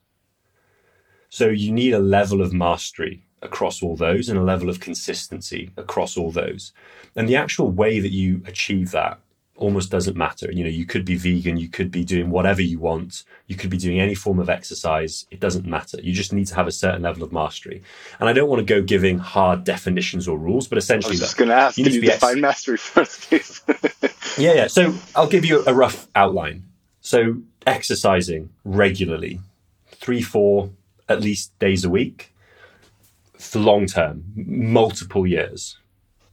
So 1.30 1.50
you 1.50 1.72
need 1.72 1.94
a 1.94 2.00
level 2.00 2.42
of 2.42 2.54
mastery 2.54 3.24
across 3.42 3.84
all 3.84 3.96
those 3.96 4.30
and 4.30 4.38
a 4.38 4.44
level 4.44 4.70
of 4.70 4.80
consistency 4.80 5.72
across 5.78 6.18
all 6.18 6.32
those. 6.32 6.74
And 7.16 7.28
the 7.28 7.36
actual 7.36 7.70
way 7.70 8.00
that 8.00 8.12
you 8.12 8.42
achieve 8.46 8.92
that 8.92 9.20
almost 9.58 9.92
doesn't 9.92 10.16
matter. 10.16 10.52
You 10.52 10.64
know, 10.64 10.70
you 10.70 10.86
could 10.86 11.04
be 11.04 11.16
vegan, 11.16 11.58
you 11.58 11.68
could 11.68 11.92
be 11.92 12.06
doing 12.06 12.30
whatever 12.30 12.62
you 12.62 12.80
want, 12.80 13.24
you 13.48 13.56
could 13.56 13.70
be 13.70 13.78
doing 13.78 14.00
any 14.00 14.16
form 14.16 14.40
of 14.40 14.50
exercise. 14.50 15.26
It 15.32 15.40
doesn't 15.40 15.66
matter. 15.66 16.00
You 16.02 16.14
just 16.14 16.32
need 16.32 16.48
to 16.48 16.56
have 16.56 16.68
a 16.68 16.72
certain 16.72 17.02
level 17.02 17.24
of 17.24 17.32
mastery. 17.32 17.84
And 18.20 18.30
I 18.30 18.34
don't 18.34 18.50
want 18.50 18.60
to 18.60 18.66
go 18.66 18.82
giving 18.82 19.18
hard 19.18 19.64
definitions 19.64 20.28
or 20.28 20.38
rules, 20.38 20.68
but 20.68 20.78
essentially, 20.78 21.12
I 21.12 21.14
was 21.14 21.20
just 21.20 21.38
going 21.38 21.50
to 21.50 21.56
ask, 21.56 21.78
you 21.78 21.86
need 21.86 22.00
to 22.00 22.02
define 22.02 22.42
mastery 22.42 22.78
first, 22.78 23.22
please? 23.22 23.62
yeah, 24.38 24.54
yeah. 24.54 24.68
So 24.68 24.94
I'll 25.16 25.28
give 25.28 25.46
you 25.46 25.64
a 25.66 25.74
rough 25.74 26.08
outline. 26.16 26.64
So 27.02 27.38
exercising 27.66 28.50
regularly, 28.64 29.40
three, 29.88 30.22
four, 30.22 30.70
at 31.10 31.22
least 31.22 31.58
days 31.60 31.84
a 31.84 31.90
week 31.90 32.34
for 33.38 33.60
long 33.60 33.86
term, 33.86 34.24
multiple 34.36 35.26
years 35.26 35.78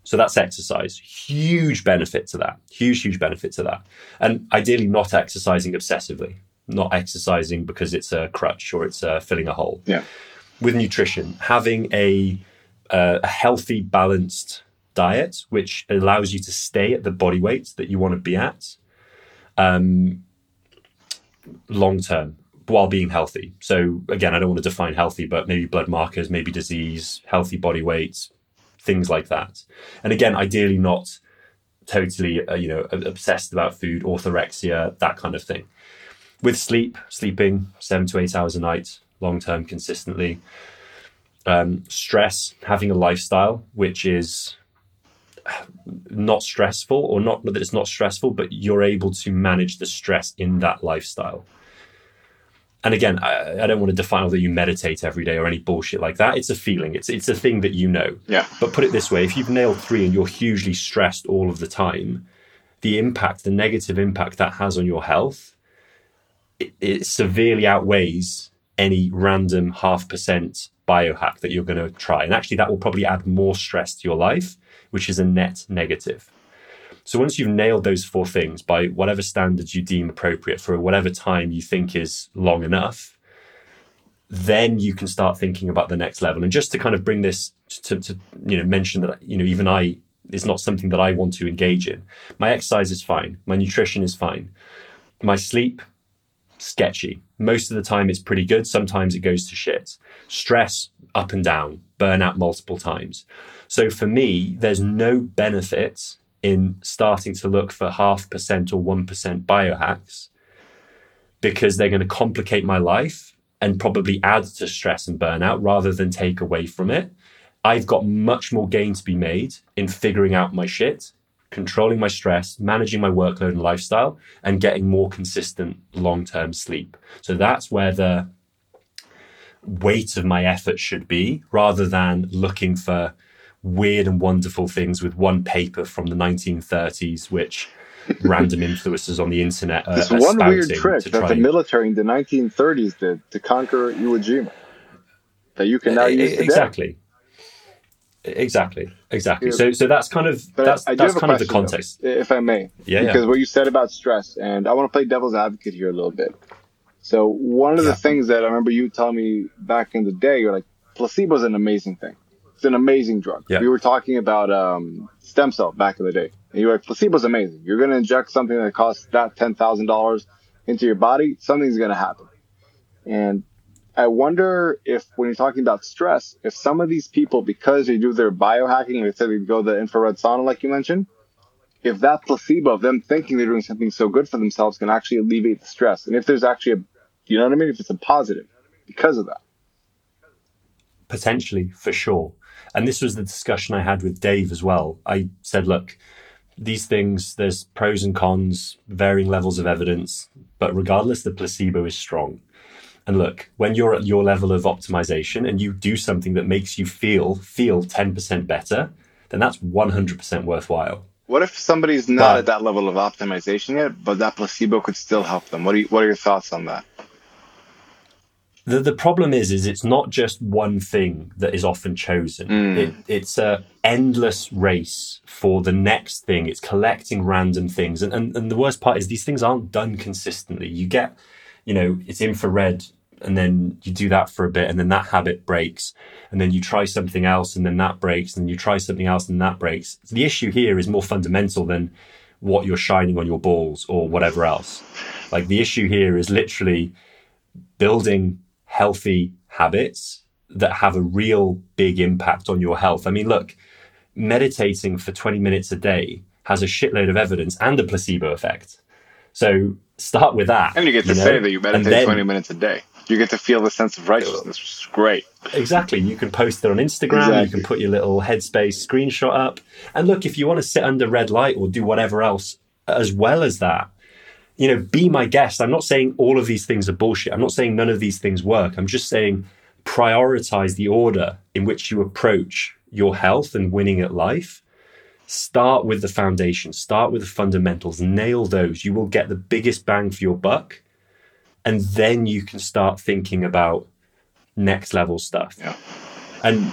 so 0.05 0.17
that's 0.17 0.37
exercise. 0.37 0.99
Huge 0.99 1.83
benefit 1.83 2.27
to 2.29 2.39
that. 2.39 2.59
Huge, 2.71 3.03
huge 3.03 3.19
benefit 3.19 3.53
to 3.53 3.63
that. 3.65 3.87
And 4.21 4.47
ideally, 4.53 4.87
not 4.87 5.15
exercising 5.15 5.73
obsessively, 5.73 6.37
not 6.69 6.93
exercising 6.93 7.65
because 7.65 7.95
it's 7.95 8.13
a 8.13 8.29
crutch 8.29 8.73
or 8.75 8.85
it's 8.85 9.03
uh, 9.03 9.21
filling 9.21 9.49
a 9.49 9.55
hole. 9.55 9.83
Yeah. 9.87 10.05
With 10.61 10.77
nutrition, 10.77 11.33
having 11.41 11.93
a, 11.93 12.39
uh, 12.91 13.19
a 13.23 13.27
healthy, 13.27 13.81
balanced 13.81 14.63
diet, 14.95 15.45
which 15.49 15.87
allows 15.89 16.33
you 16.33 16.39
to 16.39 16.53
stay 16.53 16.93
at 16.93 17.03
the 17.03 17.11
body 17.11 17.41
weight 17.41 17.73
that 17.77 17.89
you 17.89 17.99
want 17.99 18.13
to 18.13 18.21
be 18.21 18.37
at 18.37 18.77
um, 19.57 20.23
long 21.69 21.99
term 21.99 22.37
while 22.67 22.87
being 22.87 23.09
healthy. 23.09 23.55
So, 23.61 24.03
again, 24.09 24.35
I 24.35 24.39
don't 24.39 24.49
want 24.49 24.63
to 24.63 24.69
define 24.69 24.95
healthy, 24.95 25.27
but 25.27 25.49
maybe 25.49 25.67
blood 25.67 25.89
markers, 25.89 26.31
maybe 26.31 26.51
disease, 26.51 27.21
healthy 27.27 27.57
body 27.57 27.83
weight, 27.83 28.29
things 28.85 29.09
like 29.11 29.29
that. 29.29 29.65
And 30.03 30.13
again, 30.13 30.37
ideally 30.37 30.79
not 30.79 31.19
totally, 31.87 32.47
uh, 32.47 32.55
you 32.55 32.69
know, 32.69 32.87
obsessed 32.93 33.53
about 33.53 33.75
food, 33.75 34.03
orthorexia, 34.03 34.99
that 34.99 35.17
kind 35.17 35.35
of 35.35 35.43
thing. 35.43 35.65
With 36.43 36.59
sleep, 36.59 36.99
sleeping 37.09 37.69
seven 37.79 38.07
to 38.09 38.19
eight 38.19 38.35
hours 38.35 38.57
a 38.57 38.61
night, 38.61 38.99
long 39.21 39.41
term, 39.41 39.65
consistently. 39.65 40.41
Um, 41.47 41.85
stress, 41.89 42.55
having 42.63 42.91
a 42.91 42.95
lifestyle 42.95 43.65
which 43.75 44.07
is 44.07 44.57
not 46.09 46.43
stressful, 46.43 46.97
or 46.97 47.21
not 47.21 47.45
that 47.45 47.57
it's 47.57 47.73
not 47.73 47.87
stressful, 47.87 48.31
but 48.31 48.53
you're 48.53 48.83
able 48.83 49.13
to 49.13 49.31
manage 49.31 49.79
the 49.79 49.87
stress 49.87 50.35
in 50.39 50.61
that 50.61 50.83
lifestyle 50.83 51.45
and 52.85 52.93
again, 52.93 53.19
I, 53.21 53.65
I, 53.65 53.67
don't 53.67 53.81
want 53.81 53.91
to 53.91 53.97
define 53.97 54.29
that 54.29 54.41
you 54.41 54.51
meditate 54.51 55.05
every 55.05 55.25
day 55.25 55.39
or 55.39 55.47
any 55.47 55.59
bullshit 55.59 56.01
like 56.01 56.19
that. 56.19 56.37
It's 56.37 56.51
a 56.51 56.55
feeling. 56.55 56.95
It's 56.95 57.09
it's 57.09 57.29
a 57.29 57.35
thing 57.35 57.63
that 57.63 57.73
you 57.73 57.89
know. 57.89 58.19
Yeah. 58.27 58.47
But 58.61 58.75
put 58.75 58.85
it 58.85 58.93
this 58.93 59.11
way: 59.11 59.25
if 59.25 59.37
you've 59.37 59.49
nailed 59.49 59.81
three 59.81 60.05
and 60.05 60.13
you're 60.13 60.27
hugely 60.27 60.75
stressed 60.75 61.27
all 61.27 61.49
of 61.49 61.61
the 61.61 61.67
time, 61.67 62.27
the 62.83 62.99
impact, 62.99 63.45
the 63.45 63.51
negative 63.51 63.99
impact 63.99 64.37
that 64.37 64.55
has 64.55 64.77
on 64.77 64.85
your 64.85 65.03
health, 65.03 65.57
it, 66.59 66.75
it 66.81 67.07
severely 67.07 67.67
outweighs 67.67 68.51
any 68.77 69.11
random 69.11 69.73
half 69.73 70.07
percent 70.07 70.69
biohack 70.87 71.41
that 71.41 71.51
you're 71.51 71.65
going 71.65 71.83
to 71.83 71.91
try. 71.91 72.23
And 72.23 72.35
actually, 72.35 72.59
that 72.59 72.69
will 72.69 72.77
probably 72.77 73.07
add 73.07 73.27
more 73.27 73.55
stress 73.55 73.95
to 73.95 74.07
your 74.07 74.17
life, 74.17 74.57
which 74.91 75.09
is 75.09 75.19
a 75.19 75.25
net 75.25 75.65
negative. 75.71 76.31
So 77.05 77.19
once 77.19 77.39
you've 77.39 77.49
nailed 77.49 77.85
those 77.85 78.05
four 78.05 78.27
things 78.27 78.63
by 78.63 78.87
whatever 78.87 79.21
standards 79.21 79.75
you 79.75 79.83
deem 79.83 80.09
appropriate 80.09 80.61
for 80.61 80.79
whatever 80.81 81.11
time 81.11 81.53
you 81.53 81.61
think 81.61 81.95
is 81.95 82.31
long 82.35 82.65
enough, 82.65 83.19
then 84.31 84.79
you 84.79 84.95
can 84.95 85.07
start 85.07 85.39
thinking 85.39 85.69
about 85.69 85.91
the 85.91 85.99
next 85.99 86.23
level. 86.23 86.43
And 86.43 86.51
just 86.51 86.73
to 86.73 86.79
kind 86.79 86.95
of 86.95 87.05
bring 87.05 87.21
this 87.21 87.53
to, 87.69 88.01
to 88.01 88.19
you 88.47 88.57
know 88.57 88.65
mention 88.65 89.03
that 89.03 89.23
you 89.23 89.37
know 89.37 89.45
even 89.45 89.69
I 89.69 89.99
is 90.33 90.47
not 90.47 90.61
something 90.61 90.89
that 90.89 91.01
I 91.01 91.13
want 91.13 91.35
to 91.35 91.47
engage 91.47 91.87
in. 91.87 92.03
My 92.39 92.51
exercise 92.51 92.91
is 92.91 93.03
fine. 93.03 93.37
My 93.45 93.57
nutrition 93.57 94.03
is 94.03 94.15
fine. 94.15 94.51
My 95.23 95.37
sleep 95.37 95.83
sketchy. 96.57 97.21
Most 97.39 97.71
of 97.71 97.77
the 97.77 97.83
time 97.83 98.09
it's 98.09 98.19
pretty 98.19 98.47
good. 98.47 98.67
Sometimes 98.67 99.15
it 99.15 99.21
goes 99.21 99.49
to 99.51 99.55
shit. 99.55 99.99
Stress 100.29 100.89
up 101.15 101.33
and 101.33 101.45
down, 101.45 101.83
burnout 101.99 102.37
multiple 102.37 102.79
times. 102.79 103.27
So 103.69 103.91
for 103.91 104.07
me, 104.07 104.57
there's 104.59 104.81
no 104.81 105.21
benefit 105.21 106.17
in 106.45 106.77
starting 106.83 107.35
to 107.35 107.49
look 107.49 107.73
for 107.73 107.91
half 107.91 108.29
percent 108.29 108.71
or 108.71 108.81
1% 108.81 109.47
biohacks 109.47 110.29
because 111.41 111.79
they're 111.79 111.89
going 111.89 112.03
to 112.03 112.07
complicate 112.07 112.67
my 112.67 112.77
life 112.77 113.35
and 113.63 113.81
probably 113.81 114.21
add 114.23 114.45
to 114.45 114.69
stress 114.69 115.09
and 115.09 115.19
burnout 115.19 115.59
rather 115.63 115.91
than 115.91 116.11
take 116.11 116.43
away 116.43 116.67
from 116.67 116.91
it. 116.91 117.11
I've 117.65 117.87
got 117.87 118.05
much 118.05 118.53
more 118.53 118.69
gain 118.69 118.93
to 118.93 119.03
be 119.03 119.15
made 119.15 119.55
in 119.77 119.89
figuring 119.89 120.35
out 120.35 120.53
my 120.53 120.67
shit, 120.67 121.13
controlling 121.51 121.99
my 121.99 122.09
stress, 122.09 122.61
managing 122.61 123.01
my 123.01 123.09
workload 123.09 123.53
and 123.53 123.63
lifestyle, 123.63 124.19
and 124.43 124.61
getting 124.61 124.87
more 124.87 125.09
consistent 125.09 125.79
long 125.95 126.27
term 126.27 126.53
sleep. 126.53 126.95
So 127.23 127.33
that's 127.33 127.71
where 127.71 127.93
the 127.93 128.29
weight 129.63 130.19
of 130.19 130.27
my 130.27 130.45
effort 130.45 130.79
should 130.79 131.09
be 131.09 131.43
rather 131.53 131.87
than 131.87 132.29
looking 132.31 132.77
for 132.77 133.15
weird 133.65 134.07
and 134.07 134.21
wonderful 134.21 134.69
things 134.69 135.03
with 135.03 135.17
one 135.17 135.43
paper 135.43 135.85
from 135.85 136.07
the 136.07 136.15
1930s, 136.15 137.31
which 137.31 137.69
random 138.23 138.61
influencers 138.71 139.19
on 139.19 139.31
the 139.31 139.43
internet 139.43 139.89
are, 139.89 140.19
one 140.19 140.37
weird 140.37 140.71
trick 140.71 141.03
that 141.05 141.27
the 141.29 141.35
military 141.35 141.89
in 141.89 141.95
the 141.95 142.03
1930s 142.03 142.99
did 142.99 143.21
to 143.31 143.41
conquer 143.41 143.93
Iwo 143.95 144.23
Jima 144.23 144.53
that 145.57 145.67
you 145.67 145.79
can 145.79 145.95
now 145.95 146.07
E- 146.07 146.21
use 146.21 146.31
eh, 146.33 146.37
today. 146.37 146.43
exactly 146.45 146.99
exactly 148.25 148.91
exactly 149.11 149.51
so 149.53 149.71
so 149.73 149.87
that's 149.87 150.09
kind 150.09 150.27
of 150.27 150.43
But 150.57 150.65
that's 150.65 150.85
that's 150.85 151.15
kind 151.15 151.33
of 151.33 151.39
the 151.39 151.47
context 151.47 152.01
though, 152.03 152.09
if 152.09 152.33
I 152.33 152.41
may. 152.41 152.71
Yeah, 152.87 153.01
yeah. 153.01 153.07
Because 153.07 153.27
what 153.27 153.39
you 153.39 153.47
said 153.47 153.67
about 153.69 153.91
stress, 153.91 154.37
and 154.37 154.67
I 154.69 154.73
want 154.73 154.91
to 154.91 154.97
play 154.97 155.05
devil's 155.05 155.35
advocate 155.35 155.75
here 155.75 155.91
a 155.91 155.93
little 155.93 156.11
bit. 156.11 156.35
So 157.01 157.29
one 157.29 157.79
of 157.79 157.85
Yeah. 157.85 157.91
the 157.93 157.97
things 157.97 158.29
that 158.29 158.43
I 158.43 158.47
remember 158.47 158.71
you 158.71 158.89
telling 158.89 159.17
me 159.17 159.47
back 159.59 159.95
in 159.95 160.05
the 160.05 160.13
day, 160.13 160.41
you're 160.41 160.53
like, 160.53 160.65
placebo 160.97 161.35
is 161.37 161.43
an 161.43 161.55
amazing 161.55 161.97
thing. 161.97 162.17
It's 162.55 162.65
an 162.65 162.75
amazing 162.75 163.21
drug. 163.21 163.45
Yeah. 163.49 163.61
We 163.61 163.69
were 163.69 163.79
talking 163.79 164.17
about 164.17 164.51
um, 164.51 165.09
stem 165.19 165.53
cell 165.53 165.73
back 165.73 165.99
in 165.99 166.07
the 166.07 166.13
day, 166.13 166.31
and 166.53 166.61
you 166.61 166.67
were 166.69 166.75
like, 166.75 166.85
placebo's 166.85 167.25
amazing. 167.25 167.63
You're 167.65 167.79
going 167.79 167.91
to 167.91 167.97
inject 167.97 168.31
something 168.31 168.57
that 168.57 168.73
costs 168.73 169.07
that 169.13 169.37
ten 169.37 169.55
thousand 169.55 169.87
dollars 169.87 170.27
into 170.67 170.87
your 170.87 170.95
body, 170.95 171.37
something's 171.41 171.77
going 171.77 171.91
to 171.91 171.97
happen. 171.97 172.27
And 173.05 173.43
I 173.97 174.07
wonder 174.07 174.81
if, 174.85 175.05
when 175.17 175.29
you're 175.29 175.35
talking 175.35 175.63
about 175.63 175.85
stress, 175.85 176.37
if 176.43 176.55
some 176.55 176.81
of 176.81 176.89
these 176.89 177.07
people, 177.07 177.43
because 177.43 177.87
they 177.87 177.99
do 177.99 178.13
their 178.13 178.33
biohacking, 178.33 179.05
they 179.05 179.13
said 179.13 179.29
they 179.29 179.39
go 179.39 179.63
the 179.63 179.79
infrared 179.79 180.17
sauna, 180.17 180.43
like 180.45 180.63
you 180.63 180.71
mentioned, 180.71 181.07
if 181.83 182.01
that 182.01 182.23
placebo 182.27 182.71
of 182.71 182.81
them 182.81 183.03
thinking 183.03 183.37
they're 183.37 183.47
doing 183.47 183.61
something 183.61 183.91
so 183.91 184.09
good 184.09 184.27
for 184.29 184.39
themselves 184.39 184.79
can 184.79 184.89
actually 184.89 185.19
alleviate 185.19 185.61
the 185.61 185.67
stress. 185.67 186.07
And 186.07 186.17
if 186.17 186.25
there's 186.25 186.45
actually 186.45 186.73
a, 186.73 186.85
you 187.27 187.37
know 187.39 187.45
what 187.45 187.53
I 187.53 187.57
mean? 187.57 187.69
If 187.69 187.79
it's 187.79 187.91
a 187.91 187.95
positive 187.95 188.47
because 188.87 189.19
of 189.19 189.27
that. 189.27 189.43
potentially 191.09 191.71
for 191.77 191.93
sure 191.93 192.33
and 192.75 192.87
this 192.87 193.01
was 193.01 193.15
the 193.15 193.23
discussion 193.23 193.75
i 193.75 193.81
had 193.83 194.03
with 194.03 194.21
dave 194.21 194.51
as 194.53 194.63
well 194.63 194.99
i 195.07 195.29
said 195.43 195.67
look 195.67 195.97
these 196.57 196.87
things 196.87 197.35
there's 197.35 197.65
pros 197.75 198.03
and 198.05 198.15
cons 198.15 198.79
varying 198.89 199.29
levels 199.29 199.59
of 199.59 199.67
evidence 199.67 200.29
but 200.59 200.75
regardless 200.75 201.23
the 201.23 201.31
placebo 201.31 201.85
is 201.85 201.97
strong 201.97 202.41
and 203.07 203.19
look 203.19 203.51
when 203.57 203.75
you're 203.75 203.95
at 203.95 204.07
your 204.07 204.23
level 204.23 204.53
of 204.53 204.63
optimization 204.63 205.49
and 205.49 205.61
you 205.61 205.73
do 205.73 205.97
something 205.97 206.35
that 206.35 206.47
makes 206.47 206.79
you 206.79 206.87
feel 206.87 207.35
feel 207.37 207.83
10% 207.83 208.47
better 208.47 208.91
then 209.31 209.41
that's 209.41 209.57
100% 209.59 210.45
worthwhile 210.45 211.05
What 211.27 211.43
if 211.43 211.59
somebody's 211.59 212.09
not 212.09 212.35
But- 212.35 212.39
at 212.41 212.47
that 212.47 212.63
level 212.63 212.89
of 212.89 212.95
optimization 212.97 213.77
yet, 213.77 213.93
but 214.05 214.19
that 214.19 214.37
placebo 214.37 214.81
could 214.81 214.95
still 214.97 215.23
help 215.23 215.47
them? 215.49 215.65
What 215.65 215.75
are 215.75 215.79
you, 215.79 215.87
what 215.89 216.03
are 216.05 216.07
your 216.07 216.17
thoughts 216.17 216.53
on 216.53 216.67
that? 216.67 216.85
The 218.67 218.81
the 218.81 218.93
problem 218.93 219.35
is 219.35 219.51
is 219.51 219.67
it's 219.67 219.85
not 219.85 220.11
just 220.11 220.41
one 220.41 220.81
thing 220.81 221.33
that 221.37 221.55
is 221.55 221.65
often 221.65 221.95
chosen. 221.95 222.49
Mm. 222.49 222.77
It, 222.77 222.95
it's 223.09 223.37
a 223.39 223.65
endless 223.83 224.53
race 224.53 225.21
for 225.27 225.63
the 225.63 225.73
next 225.73 226.25
thing. 226.25 226.47
It's 226.47 226.61
collecting 226.61 227.23
random 227.23 227.69
things. 227.69 228.03
And, 228.03 228.13
and 228.15 228.37
and 228.37 228.51
the 228.51 228.57
worst 228.57 228.81
part 228.81 228.97
is 228.97 229.09
these 229.09 229.25
things 229.25 229.43
aren't 229.43 229.71
done 229.71 229.97
consistently. 229.97 230.69
You 230.69 230.87
get 230.87 231.17
you 231.65 231.75
know 231.75 231.99
it's 232.07 232.21
infrared 232.21 232.85
and 233.21 233.37
then 233.37 233.79
you 233.83 233.93
do 233.93 234.09
that 234.09 234.29
for 234.29 234.45
a 234.45 234.51
bit 234.51 234.69
and 234.69 234.79
then 234.79 234.89
that 234.89 235.07
habit 235.07 235.47
breaks 235.47 235.95
and 236.31 236.41
then 236.41 236.51
you 236.51 236.61
try 236.61 236.85
something 236.85 237.25
else 237.25 237.57
and 237.57 237.65
then 237.65 237.77
that 237.77 238.01
breaks 238.01 238.37
and 238.37 238.51
you 238.51 238.57
try 238.57 238.77
something 238.77 239.07
else 239.07 239.29
and 239.29 239.41
that 239.41 239.59
breaks. 239.59 239.99
So 240.05 240.15
the 240.15 240.25
issue 240.25 240.51
here 240.51 240.79
is 240.79 240.89
more 240.89 241.03
fundamental 241.03 241.65
than 241.65 241.91
what 242.41 242.67
you're 242.67 242.77
shining 242.77 243.19
on 243.19 243.27
your 243.27 243.39
balls 243.39 243.87
or 243.89 244.09
whatever 244.09 244.45
else. 244.45 244.83
Like 245.33 245.47
the 245.47 245.61
issue 245.61 245.89
here 245.89 246.19
is 246.19 246.29
literally 246.29 246.93
building 247.79 248.39
healthy 248.75 249.33
habits 249.47 250.23
that 250.51 250.73
have 250.73 250.97
a 250.97 251.01
real 251.01 251.63
big 251.77 252.01
impact 252.01 252.49
on 252.49 252.61
your 252.61 252.77
health. 252.77 253.07
I 253.07 253.11
mean, 253.11 253.29
look, 253.29 253.55
meditating 254.17 254.99
for 254.99 255.13
20 255.13 255.39
minutes 255.39 255.71
a 255.71 255.77
day 255.77 256.23
has 256.43 256.61
a 256.61 256.67
shitload 256.67 257.09
of 257.09 257.17
evidence 257.17 257.57
and 257.61 257.79
a 257.79 257.85
placebo 257.85 258.33
effect. 258.33 258.81
So 259.33 259.77
start 259.97 260.35
with 260.35 260.49
that. 260.49 260.77
And 260.77 260.87
you 260.87 260.93
get 260.93 261.05
to 261.05 261.15
know? 261.15 261.25
say 261.25 261.39
that 261.39 261.51
you 261.53 261.61
meditate 261.61 261.91
then- 261.91 262.05
20 262.05 262.25
minutes 262.25 262.51
a 262.51 262.55
day. 262.55 262.83
You 263.07 263.17
get 263.17 263.31
to 263.31 263.39
feel 263.39 263.61
the 263.61 263.71
sense 263.71 263.99
of 263.99 264.09
righteousness, 264.09 264.59
which 264.59 264.73
is 264.81 264.89
great. 264.91 265.25
Exactly. 265.53 266.01
You 266.01 266.17
can 266.17 266.31
post 266.31 266.65
it 266.65 266.71
on 266.71 266.79
Instagram. 266.79 267.45
You 267.45 267.51
can 267.51 267.63
put 267.63 267.79
your 267.79 267.91
little 267.91 268.23
headspace 268.23 268.85
screenshot 268.85 269.39
up. 269.39 269.61
And 269.95 270.09
look, 270.09 270.25
if 270.25 270.39
you 270.39 270.47
want 270.47 270.57
to 270.57 270.63
sit 270.63 270.83
under 270.83 271.07
red 271.07 271.31
light 271.31 271.57
or 271.59 271.69
do 271.69 271.85
whatever 271.85 272.23
else 272.23 272.57
as 272.89 273.13
well 273.13 273.43
as 273.43 273.59
that, 273.59 273.91
you 274.57 274.69
know, 274.69 274.79
be 274.79 275.09
my 275.09 275.27
guest. 275.27 275.61
I'm 275.61 275.71
not 275.71 275.85
saying 275.85 276.15
all 276.17 276.39
of 276.39 276.47
these 276.47 276.67
things 276.67 276.89
are 276.89 276.93
bullshit. 276.93 277.33
I'm 277.33 277.41
not 277.41 277.53
saying 277.53 277.75
none 277.75 277.89
of 277.89 278.01
these 278.01 278.19
things 278.19 278.43
work. 278.43 278.75
I'm 278.77 278.87
just 278.87 279.09
saying 279.09 279.45
prioritize 279.85 280.77
the 280.77 280.89
order 280.89 281.39
in 281.55 281.65
which 281.65 281.91
you 281.91 282.01
approach 282.01 282.77
your 282.91 283.17
health 283.17 283.55
and 283.55 283.73
winning 283.73 284.01
at 284.01 284.15
life. 284.15 284.63
Start 285.27 285.85
with 285.85 286.03
the 286.03 286.09
foundation, 286.09 286.73
start 286.73 287.11
with 287.11 287.23
the 287.23 287.29
fundamentals, 287.29 288.01
nail 288.01 288.45
those. 288.45 288.85
You 288.85 288.93
will 288.93 289.07
get 289.07 289.29
the 289.29 289.35
biggest 289.35 289.87
bang 289.87 290.11
for 290.11 290.23
your 290.23 290.37
buck. 290.37 290.83
And 291.65 291.81
then 291.81 292.27
you 292.27 292.43
can 292.43 292.59
start 292.59 293.01
thinking 293.01 293.45
about 293.45 293.89
next 294.55 294.93
level 294.93 295.19
stuff. 295.19 295.57
Yeah. 295.59 295.77
And 296.43 296.71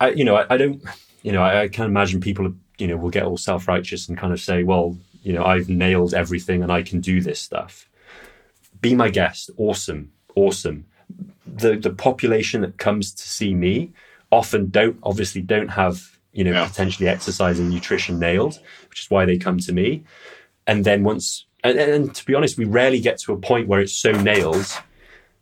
I, 0.00 0.10
you 0.10 0.24
know, 0.24 0.36
I, 0.36 0.46
I 0.50 0.56
don't, 0.56 0.82
you 1.22 1.30
know, 1.30 1.42
I, 1.42 1.62
I 1.62 1.68
can 1.68 1.86
imagine 1.86 2.20
people, 2.20 2.52
you 2.76 2.88
know, 2.88 2.96
will 2.96 3.10
get 3.10 3.22
all 3.22 3.36
self 3.36 3.68
righteous 3.68 4.08
and 4.08 4.18
kind 4.18 4.32
of 4.32 4.40
say, 4.40 4.64
well, 4.64 4.98
you 5.28 5.34
know, 5.34 5.44
I've 5.44 5.68
nailed 5.68 6.14
everything 6.14 6.62
and 6.62 6.72
I 6.72 6.82
can 6.82 7.00
do 7.02 7.20
this 7.20 7.38
stuff. 7.38 7.86
Be 8.80 8.94
my 8.94 9.10
guest. 9.10 9.50
Awesome. 9.58 10.10
Awesome. 10.34 10.86
The, 11.46 11.76
the 11.76 11.90
population 11.90 12.62
that 12.62 12.78
comes 12.78 13.12
to 13.12 13.28
see 13.28 13.52
me 13.54 13.92
often 14.32 14.70
don't, 14.70 14.96
obviously 15.02 15.42
don't 15.42 15.68
have, 15.68 16.18
you 16.32 16.44
know, 16.44 16.52
Yeah. 16.52 16.66
potentially 16.66 17.08
exercise 17.10 17.58
and 17.58 17.68
nutrition 17.68 18.18
nailed, 18.18 18.58
which 18.88 19.00
is 19.02 19.10
why 19.10 19.26
they 19.26 19.36
come 19.36 19.58
to 19.58 19.72
me. 19.80 20.02
And 20.66 20.86
then 20.86 21.04
once, 21.04 21.44
and, 21.62 21.78
and 21.78 22.14
to 22.14 22.24
be 22.24 22.34
honest, 22.34 22.56
we 22.56 22.64
rarely 22.64 23.00
get 23.00 23.18
to 23.24 23.34
a 23.34 23.36
point 23.36 23.68
where 23.68 23.80
it's 23.80 23.98
so 24.06 24.12
nailed 24.12 24.66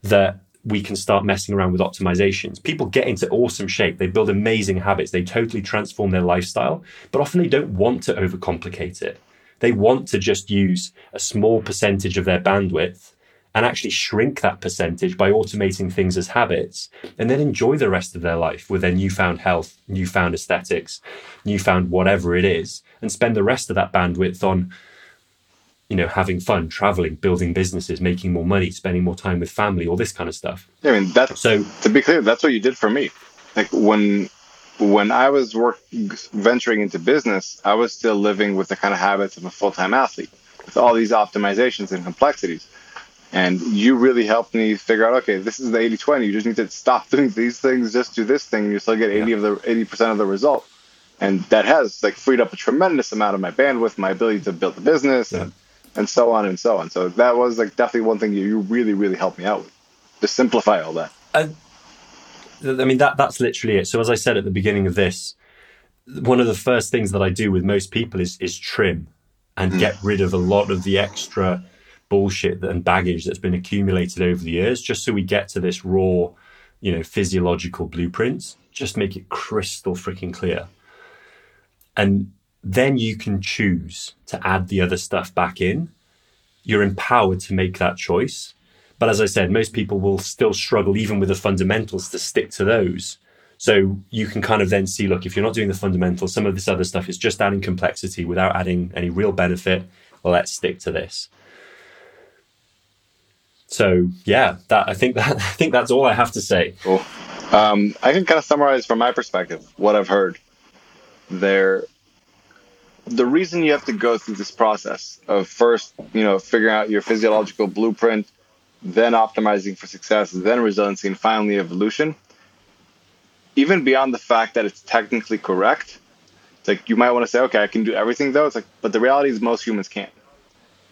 that 0.02 0.40
we 0.64 0.82
can 0.82 0.96
start 0.96 1.24
messing 1.24 1.54
around 1.54 1.70
with 1.70 1.80
optimizations. 1.80 2.60
People 2.60 2.86
get 2.86 3.06
into 3.06 3.28
awesome 3.28 3.68
shape, 3.68 3.98
they 3.98 4.08
build 4.08 4.28
amazing 4.30 4.78
habits, 4.78 5.12
they 5.12 5.22
totally 5.22 5.62
transform 5.62 6.10
their 6.10 6.22
lifestyle, 6.22 6.82
but 7.12 7.20
often 7.20 7.40
they 7.40 7.48
don't 7.48 7.70
want 7.76 8.02
to 8.02 8.14
overcomplicate 8.14 9.00
it. 9.00 9.20
They 9.60 9.72
want 9.72 10.08
to 10.08 10.18
just 10.18 10.50
use 10.50 10.92
a 11.12 11.18
small 11.18 11.62
percentage 11.62 12.18
of 12.18 12.24
their 12.24 12.40
bandwidth 12.40 13.12
and 13.54 13.64
actually 13.64 13.90
shrink 13.90 14.42
that 14.42 14.60
percentage 14.60 15.16
by 15.16 15.30
automating 15.30 15.90
things 15.90 16.18
as 16.18 16.28
habits 16.28 16.90
and 17.18 17.30
then 17.30 17.40
enjoy 17.40 17.76
the 17.78 17.88
rest 17.88 18.14
of 18.14 18.20
their 18.20 18.36
life 18.36 18.68
with 18.68 18.82
their 18.82 18.92
newfound 18.92 19.40
health, 19.40 19.78
newfound 19.88 20.34
aesthetics, 20.34 21.00
newfound 21.44 21.90
whatever 21.90 22.36
it 22.36 22.44
is, 22.44 22.82
and 23.00 23.10
spend 23.10 23.34
the 23.34 23.42
rest 23.42 23.70
of 23.70 23.76
that 23.76 23.92
bandwidth 23.92 24.44
on 24.44 24.72
you 25.88 25.96
know, 25.96 26.08
having 26.08 26.40
fun, 26.40 26.68
traveling, 26.68 27.14
building 27.14 27.52
businesses, 27.52 28.00
making 28.00 28.32
more 28.32 28.44
money, 28.44 28.70
spending 28.70 29.04
more 29.04 29.14
time 29.14 29.38
with 29.38 29.50
family, 29.50 29.86
all 29.86 29.96
this 29.96 30.12
kind 30.12 30.28
of 30.28 30.34
stuff. 30.34 30.68
Yeah, 30.82 30.92
I 30.92 31.00
mean, 31.00 31.12
that's 31.12 31.40
So 31.40 31.64
to 31.82 31.88
be 31.88 32.02
clear, 32.02 32.22
that's 32.22 32.42
what 32.42 32.52
you 32.52 32.60
did 32.60 32.76
for 32.76 32.90
me. 32.90 33.10
Like 33.54 33.68
when 33.72 34.28
when 34.78 35.10
I 35.10 35.30
was 35.30 35.54
work 35.54 35.78
venturing 35.92 36.80
into 36.80 36.98
business, 36.98 37.60
I 37.64 37.74
was 37.74 37.92
still 37.92 38.16
living 38.16 38.56
with 38.56 38.68
the 38.68 38.76
kind 38.76 38.92
of 38.92 39.00
habits 39.00 39.36
of 39.36 39.44
a 39.44 39.50
full 39.50 39.72
time 39.72 39.94
athlete 39.94 40.30
with 40.64 40.76
all 40.76 40.94
these 40.94 41.12
optimizations 41.12 41.92
and 41.92 42.04
complexities. 42.04 42.66
And 43.32 43.60
you 43.60 43.96
really 43.96 44.24
helped 44.24 44.54
me 44.54 44.74
figure 44.76 45.06
out, 45.06 45.14
okay, 45.22 45.38
this 45.38 45.58
is 45.60 45.70
the 45.70 45.78
80 45.78 45.96
20. 45.96 46.26
You 46.26 46.32
just 46.32 46.46
need 46.46 46.56
to 46.56 46.68
stop 46.70 47.08
doing 47.10 47.30
these 47.30 47.58
things, 47.58 47.92
just 47.92 48.14
do 48.14 48.24
this 48.24 48.44
thing, 48.46 48.64
and 48.64 48.72
you 48.72 48.78
still 48.78 48.96
get 48.96 49.10
80 49.10 49.32
of 49.32 49.42
the 49.42 49.56
80% 49.56 50.12
of 50.12 50.18
the 50.18 50.26
result. 50.26 50.66
And 51.20 51.40
that 51.44 51.64
has 51.64 52.02
like 52.02 52.14
freed 52.14 52.40
up 52.40 52.52
a 52.52 52.56
tremendous 52.56 53.12
amount 53.12 53.34
of 53.34 53.40
my 53.40 53.50
bandwidth, 53.50 53.96
my 53.98 54.10
ability 54.10 54.40
to 54.40 54.52
build 54.52 54.74
the 54.74 54.82
business 54.82 55.32
Yeah. 55.32 55.42
and, 55.44 55.52
and 55.96 56.08
so 56.08 56.32
on 56.32 56.44
and 56.46 56.60
so 56.60 56.76
on. 56.76 56.90
So 56.90 57.08
that 57.10 57.36
was 57.36 57.58
like 57.58 57.74
definitely 57.74 58.02
one 58.02 58.18
thing 58.18 58.34
you, 58.34 58.44
you 58.44 58.58
really, 58.60 58.92
really 58.92 59.16
helped 59.16 59.38
me 59.38 59.44
out 59.46 59.60
with. 59.60 59.72
To 60.20 60.28
simplify 60.28 60.80
all 60.82 60.94
that. 60.94 61.12
I 61.34 61.48
mean 62.62 62.98
that 62.98 63.16
that's 63.16 63.40
literally 63.40 63.78
it. 63.78 63.86
So 63.86 64.00
as 64.00 64.10
I 64.10 64.14
said 64.14 64.36
at 64.36 64.44
the 64.44 64.50
beginning 64.50 64.86
of 64.86 64.94
this, 64.94 65.34
one 66.20 66.40
of 66.40 66.46
the 66.46 66.54
first 66.54 66.90
things 66.90 67.10
that 67.12 67.22
I 67.22 67.30
do 67.30 67.50
with 67.50 67.64
most 67.64 67.90
people 67.90 68.20
is 68.20 68.38
is 68.40 68.58
trim 68.58 69.08
and 69.56 69.72
mm. 69.72 69.78
get 69.78 69.96
rid 70.02 70.20
of 70.20 70.32
a 70.32 70.38
lot 70.38 70.70
of 70.70 70.82
the 70.82 70.98
extra 70.98 71.64
bullshit 72.08 72.62
and 72.62 72.84
baggage 72.84 73.24
that's 73.24 73.38
been 73.38 73.54
accumulated 73.54 74.22
over 74.22 74.42
the 74.42 74.50
years, 74.50 74.80
just 74.80 75.04
so 75.04 75.12
we 75.12 75.22
get 75.22 75.48
to 75.48 75.60
this 75.60 75.84
raw, 75.84 76.28
you 76.80 76.92
know, 76.92 77.02
physiological 77.02 77.86
blueprints. 77.86 78.56
Just 78.70 78.96
make 78.96 79.16
it 79.16 79.28
crystal 79.28 79.94
freaking 79.94 80.32
clear. 80.32 80.68
And 81.96 82.32
then 82.62 82.98
you 82.98 83.16
can 83.16 83.40
choose 83.40 84.14
to 84.26 84.46
add 84.46 84.68
the 84.68 84.80
other 84.80 84.96
stuff 84.96 85.34
back 85.34 85.60
in. 85.60 85.90
You're 86.62 86.82
empowered 86.82 87.40
to 87.40 87.54
make 87.54 87.78
that 87.78 87.96
choice. 87.96 88.54
But 88.98 89.08
as 89.08 89.20
I 89.20 89.26
said, 89.26 89.50
most 89.50 89.72
people 89.72 90.00
will 90.00 90.18
still 90.18 90.54
struggle, 90.54 90.96
even 90.96 91.20
with 91.20 91.28
the 91.28 91.34
fundamentals, 91.34 92.08
to 92.10 92.18
stick 92.18 92.50
to 92.52 92.64
those. 92.64 93.18
So 93.58 93.98
you 94.10 94.26
can 94.26 94.42
kind 94.42 94.62
of 94.62 94.70
then 94.70 94.86
see 94.86 95.06
look, 95.06 95.24
if 95.26 95.34
you're 95.34 95.44
not 95.44 95.54
doing 95.54 95.68
the 95.68 95.74
fundamentals, 95.74 96.32
some 96.32 96.46
of 96.46 96.54
this 96.54 96.68
other 96.68 96.84
stuff 96.84 97.08
is 97.08 97.18
just 97.18 97.40
adding 97.40 97.60
complexity 97.60 98.24
without 98.24 98.54
adding 98.54 98.92
any 98.94 99.10
real 99.10 99.32
benefit. 99.32 99.84
Well, 100.22 100.32
let's 100.32 100.52
stick 100.52 100.78
to 100.80 100.92
this. 100.92 101.28
So 103.66 104.08
yeah, 104.24 104.56
that 104.68 104.88
I 104.88 104.94
think 104.94 105.14
that 105.16 105.36
I 105.36 105.38
think 105.38 105.72
that's 105.72 105.90
all 105.90 106.04
I 106.04 106.14
have 106.14 106.32
to 106.32 106.40
say. 106.40 106.74
Cool. 106.82 107.02
Um, 107.52 107.94
I 108.02 108.12
can 108.12 108.24
kind 108.24 108.38
of 108.38 108.44
summarize 108.44 108.86
from 108.86 108.98
my 108.98 109.12
perspective 109.12 109.66
what 109.76 109.94
I've 109.94 110.08
heard. 110.08 110.38
There, 111.30 111.84
the 113.06 113.26
reason 113.26 113.62
you 113.62 113.72
have 113.72 113.84
to 113.86 113.92
go 113.92 114.18
through 114.18 114.34
this 114.34 114.50
process 114.50 115.20
of 115.28 115.48
first, 115.48 115.94
you 116.12 116.24
know, 116.24 116.38
figuring 116.38 116.74
out 116.74 116.90
your 116.90 117.02
physiological 117.02 117.66
blueprint, 117.66 118.26
then 118.82 119.12
optimizing 119.12 119.76
for 119.76 119.86
success, 119.86 120.30
then 120.30 120.60
resiliency, 120.60 121.08
and 121.08 121.18
finally 121.18 121.58
evolution. 121.58 122.14
Even 123.56 123.84
beyond 123.84 124.12
the 124.12 124.18
fact 124.18 124.54
that 124.54 124.64
it's 124.64 124.82
technically 124.82 125.38
correct, 125.38 125.98
it's 126.58 126.68
like 126.68 126.88
you 126.88 126.96
might 126.96 127.12
want 127.12 127.24
to 127.24 127.30
say, 127.30 127.40
okay, 127.40 127.62
I 127.62 127.66
can 127.68 127.84
do 127.84 127.94
everything 127.94 128.32
though. 128.32 128.46
It's 128.46 128.54
like, 128.54 128.66
but 128.82 128.92
the 128.92 129.00
reality 129.00 129.30
is 129.30 129.40
most 129.40 129.66
humans 129.66 129.88
can't. 129.88 130.10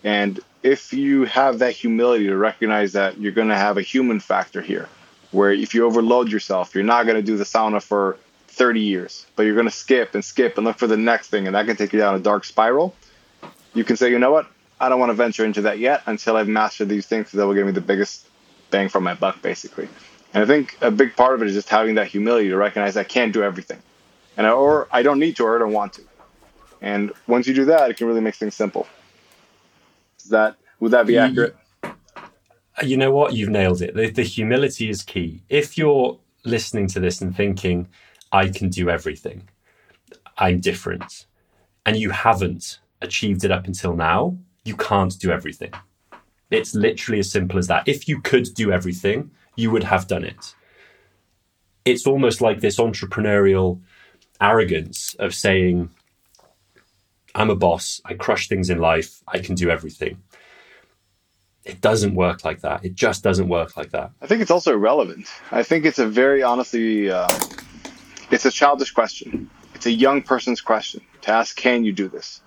And 0.03 0.41
if 0.63 0.93
you 0.93 1.25
have 1.25 1.59
that 1.59 1.73
humility 1.73 2.27
to 2.27 2.37
recognize 2.37 2.93
that 2.93 3.19
you're 3.19 3.33
going 3.33 3.49
to 3.49 3.57
have 3.57 3.77
a 3.77 3.83
human 3.83 4.21
factor 4.21 4.63
here, 4.63 4.89
where 5.31 5.53
if 5.53 5.75
you 5.75 5.85
overload 5.85 6.31
yourself, 6.31 6.75
you're 6.75 6.85
not 6.85 7.05
going 7.05 7.17
to 7.17 7.23
do 7.23 7.37
the 7.37 7.45
sauna 7.45 7.83
for 7.83 8.17
30 8.49 8.81
years, 8.81 9.27
but 9.35 9.43
you're 9.43 9.55
going 9.55 9.67
to 9.67 9.75
skip 9.75 10.15
and 10.15 10.25
skip 10.25 10.57
and 10.57 10.65
look 10.65 10.79
for 10.79 10.87
the 10.87 10.97
next 10.97 11.29
thing, 11.29 11.47
and 11.47 11.57
that 11.57 11.67
can 11.67 11.77
take 11.77 11.93
you 11.93 11.99
down 11.99 12.15
a 12.15 12.21
dark 12.21 12.45
spiral. 12.45 12.95
You 13.75 13.83
can 13.83 13.97
say, 13.97 14.11
you 14.11 14.19
know 14.19 14.31
what? 14.31 14.47
I 14.81 14.89
don't 14.89 14.99
want 14.99 15.11
to 15.11 15.15
venture 15.15 15.45
into 15.45 15.63
that 15.63 15.79
yet 15.79 16.03
until 16.07 16.37
I've 16.37 16.49
mastered 16.49 16.89
these 16.89 17.07
things 17.07 17.31
that 17.33 17.47
will 17.47 17.55
give 17.55 17.67
me 17.67 17.73
the 17.73 17.81
biggest 17.81 18.27
bang 18.71 18.89
for 18.89 19.01
my 19.01 19.15
buck, 19.15 19.41
basically. 19.41 19.89
And 20.33 20.43
I 20.43 20.47
think 20.47 20.77
a 20.81 20.91
big 20.91 21.15
part 21.17 21.35
of 21.35 21.43
it 21.43 21.49
is 21.49 21.55
just 21.55 21.69
having 21.69 21.95
that 21.95 22.09
humility 22.09 22.49
to 22.49 22.57
recognize 22.57 22.97
I 22.97 23.05
can't 23.05 23.33
do 23.33 23.43
everything, 23.43 23.81
and 24.37 24.47
I, 24.47 24.51
or 24.51 24.89
I 24.91 25.03
don't 25.03 25.21
need 25.21 25.37
to, 25.37 25.45
or 25.45 25.57
I 25.57 25.59
don't 25.61 25.73
want 25.73 25.93
to. 25.95 26.03
And 26.83 27.13
once 27.27 27.47
you 27.47 27.55
do 27.55 27.65
that, 27.67 27.89
it 27.91 27.97
can 27.97 28.09
really 28.09 28.21
make 28.21 28.35
things 28.35 28.55
simple. 28.55 28.87
Is 30.19 30.31
that 30.31 30.57
would 30.81 30.91
that 30.91 31.07
be 31.07 31.17
accurate? 31.19 31.57
You 32.83 32.97
know 32.97 33.13
what? 33.13 33.35
You've 33.35 33.51
nailed 33.51 33.81
it. 33.81 33.95
The, 33.95 34.11
the 34.11 34.25
humility 34.25 34.91
is 34.91 35.03
key. 35.03 35.43
If 35.49 35.79
you're 35.79 36.19
listening 36.45 36.89
to 36.89 37.01
this 37.01 37.21
and 37.21 37.35
thinking, 37.35 37.89
I 38.33 38.49
can 38.49 38.69
do 38.69 38.91
everything, 38.91 39.49
I'm 40.37 40.59
different, 40.59 41.27
and 41.87 41.97
you 41.97 42.11
haven't 42.11 42.81
achieved 43.01 43.45
it 43.45 43.53
up 43.53 43.67
until 43.67 43.95
now, 43.95 44.37
you 44.65 44.77
can't 44.77 45.19
do 45.19 45.31
everything. 45.31 45.73
It's 46.51 46.75
literally 46.75 47.19
as 47.19 47.31
simple 47.31 47.59
as 47.59 47.67
that. 47.67 47.89
If 47.89 48.09
you 48.09 48.21
could 48.21 48.55
do 48.55 48.71
everything, 48.73 49.31
you 49.57 49.71
would 49.71 49.85
have 49.85 50.07
done 50.07 50.25
it. 50.25 50.55
It's 51.85 52.07
almost 52.07 52.41
like 52.41 52.61
this 52.61 52.79
entrepreneurial 52.79 53.81
arrogance 54.41 55.15
of 55.19 55.35
saying, 55.35 55.91
I'm 57.35 57.51
a 57.51 57.57
boss, 57.57 58.01
I 58.05 58.15
crush 58.15 58.49
things 58.49 58.71
in 58.71 58.79
life, 58.79 59.23
I 59.29 59.39
can 59.39 59.55
do 59.55 59.71
everything. 59.71 60.23
It 61.65 61.81
doesn't 61.81 62.15
work 62.15 62.45
like 62.45 62.61
that. 62.61 62.85
It 62.85 62.95
just 62.95 63.23
doesn't 63.23 63.49
work 63.49 63.77
like 63.77 63.91
that. 63.91 64.13
I 64.21 64.27
think 64.27 64.43
it's 64.43 64.51
also 64.51 64.75
irrelevant. 64.75 65.29
I 65.51 65.63
think 65.63 65.85
it's 65.87 65.99
a 65.99 66.07
very 66.07 66.43
honestly, 66.43 67.11
uh, 67.11 67.29
it's 68.31 68.45
a 68.45 68.51
childish 68.51 68.93
question. 68.93 69.51
It's 69.75 69.87
a 69.87 69.91
young 69.91 70.23
person's 70.23 70.61
question 70.61 71.01
to 71.23 71.31
ask, 71.31 71.57
can 71.57 71.85
you 71.85 71.93
do 71.93 72.09
this? 72.09 72.43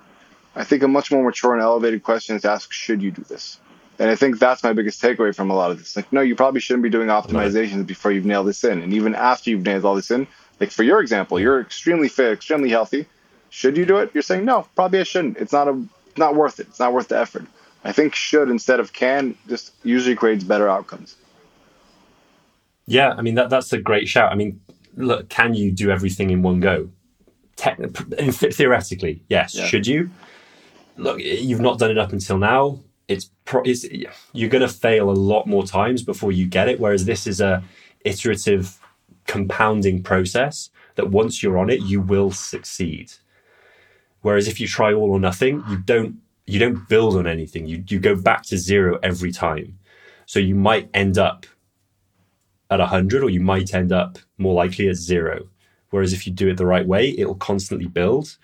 I 0.58 0.64
think 0.64 0.84
a 0.84 0.88
much 0.88 1.12
more 1.12 1.24
mature 1.24 1.54
and 1.54 1.62
elevated 1.62 2.04
question 2.04 2.36
is 2.36 2.42
to 2.42 2.52
ask, 2.52 2.72
should 2.74 3.02
you 3.02 3.12
do 3.12 3.24
this? 3.24 3.60
And 4.00 4.10
I 4.10 4.16
think 4.16 4.40
that's 4.40 4.64
my 4.64 4.74
biggest 4.74 5.02
takeaway 5.02 5.34
from 5.34 5.50
a 5.50 5.56
lot 5.56 5.72
of 5.72 5.80
this. 5.80 5.96
Like, 5.96 6.12
no, 6.12 6.22
you 6.22 6.36
probably 6.36 6.60
shouldn't 6.60 6.84
be 6.84 6.90
doing 6.90 7.08
optimizations 7.08 7.78
right. 7.78 7.88
before 7.88 8.12
you've 8.12 8.26
nailed 8.26 8.48
this 8.48 8.64
in. 8.64 8.82
And 8.82 8.94
even 8.94 9.16
after 9.16 9.50
you've 9.50 9.64
nailed 9.64 9.86
all 9.86 9.96
this 9.96 10.12
in, 10.12 10.28
like 10.60 10.72
for 10.72 10.84
your 10.84 11.00
example, 11.00 11.40
you're 11.40 11.62
extremely 11.62 12.10
fit, 12.10 12.34
extremely 12.34 12.70
healthy. 12.70 13.06
Should 13.50 13.78
you 13.78 13.86
do 13.86 13.98
it? 13.98 14.12
You're 14.14 14.24
saying 14.24 14.46
no, 14.46 14.68
probably 14.76 15.00
I 15.00 15.04
shouldn't. 15.04 15.38
It's 15.38 15.54
not 15.54 15.68
a 15.68 15.82
not 16.18 16.36
worth 16.36 16.60
it. 16.60 16.68
It's 16.68 16.80
not 16.80 16.94
worth 16.94 17.08
the 17.10 17.20
effort. 17.20 17.46
I 17.84 17.92
think 17.92 18.16
should 18.16 18.50
instead 18.50 18.80
of 18.80 18.94
can 18.94 19.38
just 19.48 19.74
usually 19.84 20.16
creates 20.16 20.44
better 20.44 20.68
outcomes. 20.68 21.16
Yeah, 22.88 23.14
I 23.18 23.22
mean 23.22 23.36
that 23.36 23.50
that's 23.50 23.72
a 23.74 23.78
great 23.78 24.08
shout. 24.08 24.32
I 24.32 24.36
mean, 24.36 24.60
look, 24.96 25.30
can 25.30 25.54
you 25.54 25.72
do 25.72 25.92
everything 25.92 26.30
in 26.32 26.42
one 26.42 26.60
go? 26.60 26.90
Te- 27.56 27.76
theoretically, 28.52 29.24
yes. 29.30 29.56
Yeah. 29.56 29.66
Should 29.66 29.88
you? 29.88 30.10
Look, 30.98 31.20
you've 31.20 31.60
not 31.60 31.80
done 31.80 31.92
it 31.92 31.98
up 31.98 32.14
until 32.14 32.38
now. 32.38 32.80
It's, 33.08 33.30
pro- 33.46 33.64
it's 33.64 33.86
you're 34.34 34.50
going 34.50 34.62
to 34.62 34.68
fail 34.68 35.10
a 35.10 35.12
lot 35.12 35.48
more 35.48 35.66
times 35.66 36.04
before 36.04 36.32
you 36.32 36.46
get 36.48 36.68
it. 36.68 36.80
Whereas 36.80 37.06
this 37.06 37.28
is 37.28 37.40
a 37.40 37.64
iterative, 38.04 38.80
compounding 39.26 40.04
process 40.04 40.70
that 40.96 41.10
once 41.10 41.42
you're 41.42 41.58
on 41.58 41.70
it, 41.70 41.82
you 41.82 42.02
will 42.02 42.32
succeed. 42.32 43.12
Whereas 44.22 44.48
if 44.48 44.60
you 44.60 44.68
try 44.68 44.94
all 44.94 45.12
or 45.12 45.20
nothing, 45.20 45.64
you 45.70 45.78
don't 45.78 46.18
you 46.46 46.60
don't 46.60 46.88
build 46.90 47.16
on 47.16 47.28
anything. 47.28 47.68
You 47.68 47.84
you 47.88 48.00
go 48.00 48.16
back 48.16 48.44
to 48.44 48.58
zero 48.58 49.00
every 49.04 49.32
time. 49.32 49.78
So 50.26 50.40
you 50.40 50.56
might 50.56 50.90
end 50.94 51.18
up 51.18 51.46
at 52.70 52.80
100 52.80 53.24
or 53.24 53.30
you 53.30 53.40
might 53.40 53.74
end 53.74 53.92
up 53.92 54.18
more 54.38 54.54
likely 54.54 54.90
at 54.90 54.96
zero. 54.96 55.48
Whereas 55.92 56.12
if 56.12 56.28
you 56.28 56.34
do 56.34 56.50
it 56.50 56.58
the 56.58 56.66
right 56.66 56.86
way, 56.86 57.18
it'll 57.18 57.36
constantly 57.36 57.88
build. 57.88 58.38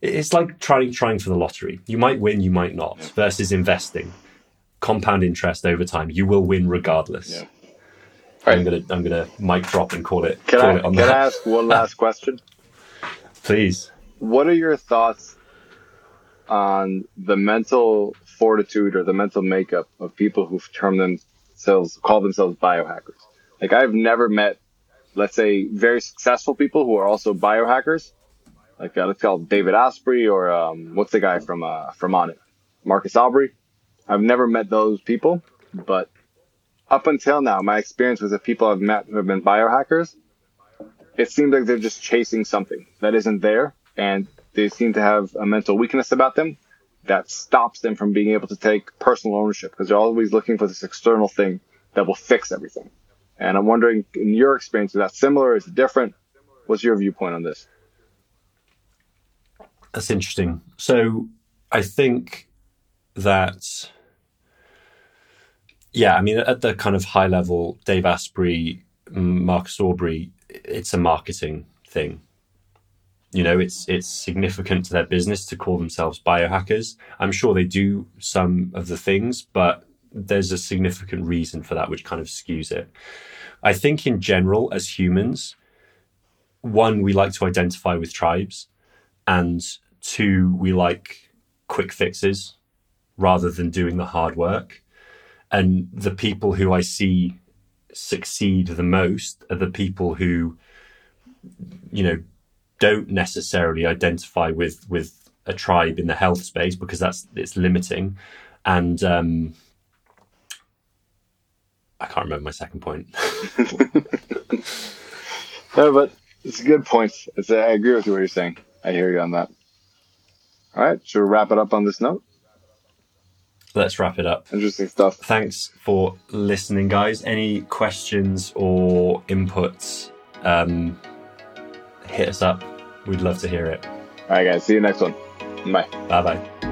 It's 0.00 0.32
like 0.32 0.58
trying 0.58 0.92
trying 0.92 1.18
for 1.18 1.30
the 1.30 1.36
lottery. 1.36 1.80
You 1.86 1.98
might 1.98 2.20
win, 2.20 2.40
you 2.40 2.50
might 2.50 2.74
not. 2.74 3.00
Versus 3.16 3.52
investing, 3.52 4.12
compound 4.80 5.24
interest 5.24 5.64
over 5.64 5.84
time. 5.84 6.10
You 6.10 6.26
will 6.26 6.42
win 6.42 6.68
regardless. 6.68 7.30
Yeah. 7.30 7.46
Right. 8.46 8.58
I'm 8.58 8.64
gonna 8.64 8.82
I'm 8.90 9.02
gonna 9.02 9.26
mic 9.38 9.66
drop 9.66 9.92
and 9.92 10.04
call 10.04 10.24
it. 10.24 10.44
Can 10.46 10.60
call 10.60 10.70
I 10.70 10.74
it 10.76 10.82
can. 10.82 10.98
I 10.98 11.26
ask 11.26 11.46
one 11.46 11.68
last 11.76 11.94
question? 11.94 12.40
Please. 13.42 13.90
What 14.18 14.46
are 14.46 14.54
your 14.54 14.76
thoughts 14.76 15.36
on 16.48 17.04
the 17.16 17.36
mental 17.36 18.14
fortitude 18.24 18.96
or 18.96 19.04
the 19.04 19.12
mental 19.12 19.42
makeup 19.42 19.88
of 20.00 20.14
people 20.16 20.46
who 20.46 20.60
term 20.72 20.96
themselves 20.96 21.98
call 22.02 22.20
themselves 22.20 22.56
biohackers. 22.56 23.20
Like 23.60 23.72
I've 23.72 23.94
never 23.94 24.28
met, 24.28 24.58
let's 25.14 25.34
say, 25.34 25.66
very 25.66 26.00
successful 26.00 26.54
people 26.54 26.84
who 26.84 26.96
are 26.96 27.06
also 27.06 27.32
biohackers. 27.34 28.12
Like 28.78 28.96
uh, 28.96 29.06
let's 29.06 29.22
call 29.22 29.38
David 29.38 29.74
Asprey 29.74 30.26
or 30.26 30.50
um, 30.50 30.94
what's 30.94 31.12
the 31.12 31.20
guy 31.20 31.38
from 31.38 31.62
uh, 31.62 31.92
from 31.92 32.12
Onnit, 32.12 32.38
Marcus 32.84 33.16
Aubrey. 33.16 33.52
I've 34.06 34.20
never 34.20 34.46
met 34.46 34.68
those 34.68 35.00
people, 35.00 35.42
but 35.72 36.10
up 36.90 37.06
until 37.06 37.40
now, 37.40 37.60
my 37.60 37.78
experience 37.78 38.20
with 38.20 38.32
the 38.32 38.38
people 38.38 38.68
I've 38.68 38.80
met 38.80 39.06
who 39.06 39.16
have 39.16 39.26
been 39.26 39.42
biohackers, 39.42 40.14
it 41.16 41.30
seems 41.30 41.52
like 41.52 41.64
they're 41.64 41.78
just 41.78 42.02
chasing 42.02 42.44
something 42.44 42.86
that 43.00 43.14
isn't 43.14 43.40
there, 43.40 43.74
and 43.96 44.26
they 44.52 44.68
seem 44.68 44.92
to 44.94 45.00
have 45.00 45.34
a 45.34 45.46
mental 45.46 45.78
weakness 45.78 46.12
about 46.12 46.34
them 46.34 46.58
that 47.04 47.30
stops 47.30 47.80
them 47.80 47.94
from 47.94 48.12
being 48.12 48.30
able 48.30 48.48
to 48.48 48.56
take 48.56 48.98
personal 48.98 49.36
ownership 49.36 49.70
because 49.70 49.88
they're 49.88 49.96
always 49.96 50.32
looking 50.32 50.58
for 50.58 50.66
this 50.66 50.82
external 50.82 51.28
thing 51.28 51.60
that 51.94 52.06
will 52.06 52.14
fix 52.14 52.50
everything. 52.50 52.90
And 53.38 53.56
I'm 53.56 53.66
wondering, 53.66 54.04
in 54.14 54.34
your 54.34 54.56
experience, 54.56 54.94
is 54.94 54.98
that 54.98 55.14
similar? 55.14 55.56
Is 55.56 55.66
it 55.66 55.74
different? 55.74 56.14
What's 56.66 56.82
your 56.82 56.96
viewpoint 56.96 57.34
on 57.34 57.42
this? 57.42 57.66
That's 59.94 60.10
interesting. 60.10 60.60
So 60.76 61.28
I 61.70 61.80
think 61.80 62.48
that, 63.14 63.90
yeah, 65.92 66.16
I 66.16 66.20
mean, 66.20 66.38
at 66.38 66.60
the 66.60 66.74
kind 66.74 66.96
of 66.96 67.04
high 67.04 67.28
level, 67.28 67.78
Dave 67.84 68.04
Asprey, 68.04 68.84
Marcus 69.10 69.78
Aubrey, 69.78 70.32
it's 70.48 70.92
a 70.94 70.98
marketing 70.98 71.66
thing. 71.88 72.20
You 73.32 73.44
know, 73.44 73.58
it's 73.58 73.88
it's 73.88 74.06
significant 74.06 74.84
to 74.86 74.92
their 74.92 75.06
business 75.06 75.46
to 75.46 75.56
call 75.56 75.78
themselves 75.78 76.20
biohackers. 76.24 76.96
I'm 77.18 77.32
sure 77.32 77.54
they 77.54 77.64
do 77.64 78.06
some 78.18 78.72
of 78.74 78.86
the 78.88 78.96
things, 78.96 79.42
but 79.42 79.84
there's 80.12 80.52
a 80.52 80.58
significant 80.58 81.24
reason 81.24 81.62
for 81.62 81.74
that, 81.74 81.90
which 81.90 82.04
kind 82.04 82.20
of 82.20 82.28
skews 82.28 82.70
it. 82.70 82.88
I 83.62 83.72
think 83.72 84.06
in 84.06 84.20
general, 84.20 84.72
as 84.72 84.98
humans, 84.98 85.56
one, 86.60 87.02
we 87.02 87.12
like 87.12 87.32
to 87.34 87.46
identify 87.46 87.94
with 87.94 88.12
tribes, 88.12 88.68
and 89.26 89.60
two, 90.04 90.54
we 90.56 90.72
like 90.72 91.30
quick 91.66 91.92
fixes 91.92 92.54
rather 93.16 93.50
than 93.50 93.70
doing 93.70 93.96
the 93.96 94.06
hard 94.06 94.36
work. 94.36 94.82
And 95.50 95.88
the 95.92 96.10
people 96.12 96.54
who 96.54 96.72
I 96.72 96.80
see 96.80 97.38
succeed 97.92 98.68
the 98.68 98.82
most 98.82 99.44
are 99.50 99.56
the 99.56 99.70
people 99.70 100.14
who, 100.14 100.58
you 101.92 102.02
know, 102.02 102.22
don't 102.80 103.08
necessarily 103.08 103.86
identify 103.86 104.50
with 104.50 104.86
with 104.88 105.30
a 105.46 105.52
tribe 105.52 105.98
in 105.98 106.06
the 106.06 106.14
health 106.14 106.42
space 106.42 106.74
because 106.74 106.98
that's 106.98 107.26
it's 107.34 107.56
limiting 107.56 108.16
and 108.64 109.02
um, 109.04 109.54
I 112.00 112.06
can't 112.06 112.24
remember 112.24 112.44
my 112.44 112.50
second 112.50 112.80
point. 112.80 113.06
no, 115.76 115.92
but 115.92 116.12
it's 116.44 116.60
a 116.60 116.64
good 116.64 116.84
point. 116.86 117.12
It's, 117.36 117.50
I 117.50 117.72
agree 117.72 117.94
with 117.94 118.06
what 118.06 118.16
you're 118.16 118.28
saying. 118.28 118.58
I 118.82 118.92
hear 118.92 119.12
you 119.12 119.20
on 119.20 119.32
that. 119.32 119.50
All 120.76 120.84
right, 120.84 121.06
should 121.06 121.22
we 121.22 121.28
wrap 121.28 121.50
it 121.52 121.58
up 121.58 121.72
on 121.72 121.84
this 121.84 122.00
note? 122.00 122.22
Let's 123.74 123.98
wrap 123.98 124.18
it 124.18 124.26
up. 124.26 124.46
Interesting 124.52 124.88
stuff. 124.88 125.16
Thanks 125.16 125.72
for 125.82 126.16
listening, 126.30 126.88
guys. 126.88 127.24
Any 127.24 127.62
questions 127.62 128.52
or 128.54 129.22
inputs, 129.22 130.10
um, 130.42 130.98
hit 132.06 132.28
us 132.28 132.40
up. 132.40 132.62
We'd 133.06 133.20
love 133.20 133.38
to 133.40 133.48
hear 133.48 133.66
it. 133.66 133.84
All 133.84 134.36
right, 134.36 134.44
guys. 134.44 134.64
See 134.64 134.74
you 134.74 134.80
next 134.80 135.00
one. 135.00 135.14
Bye. 135.72 135.88
Bye 136.08 136.22
bye. 136.22 136.70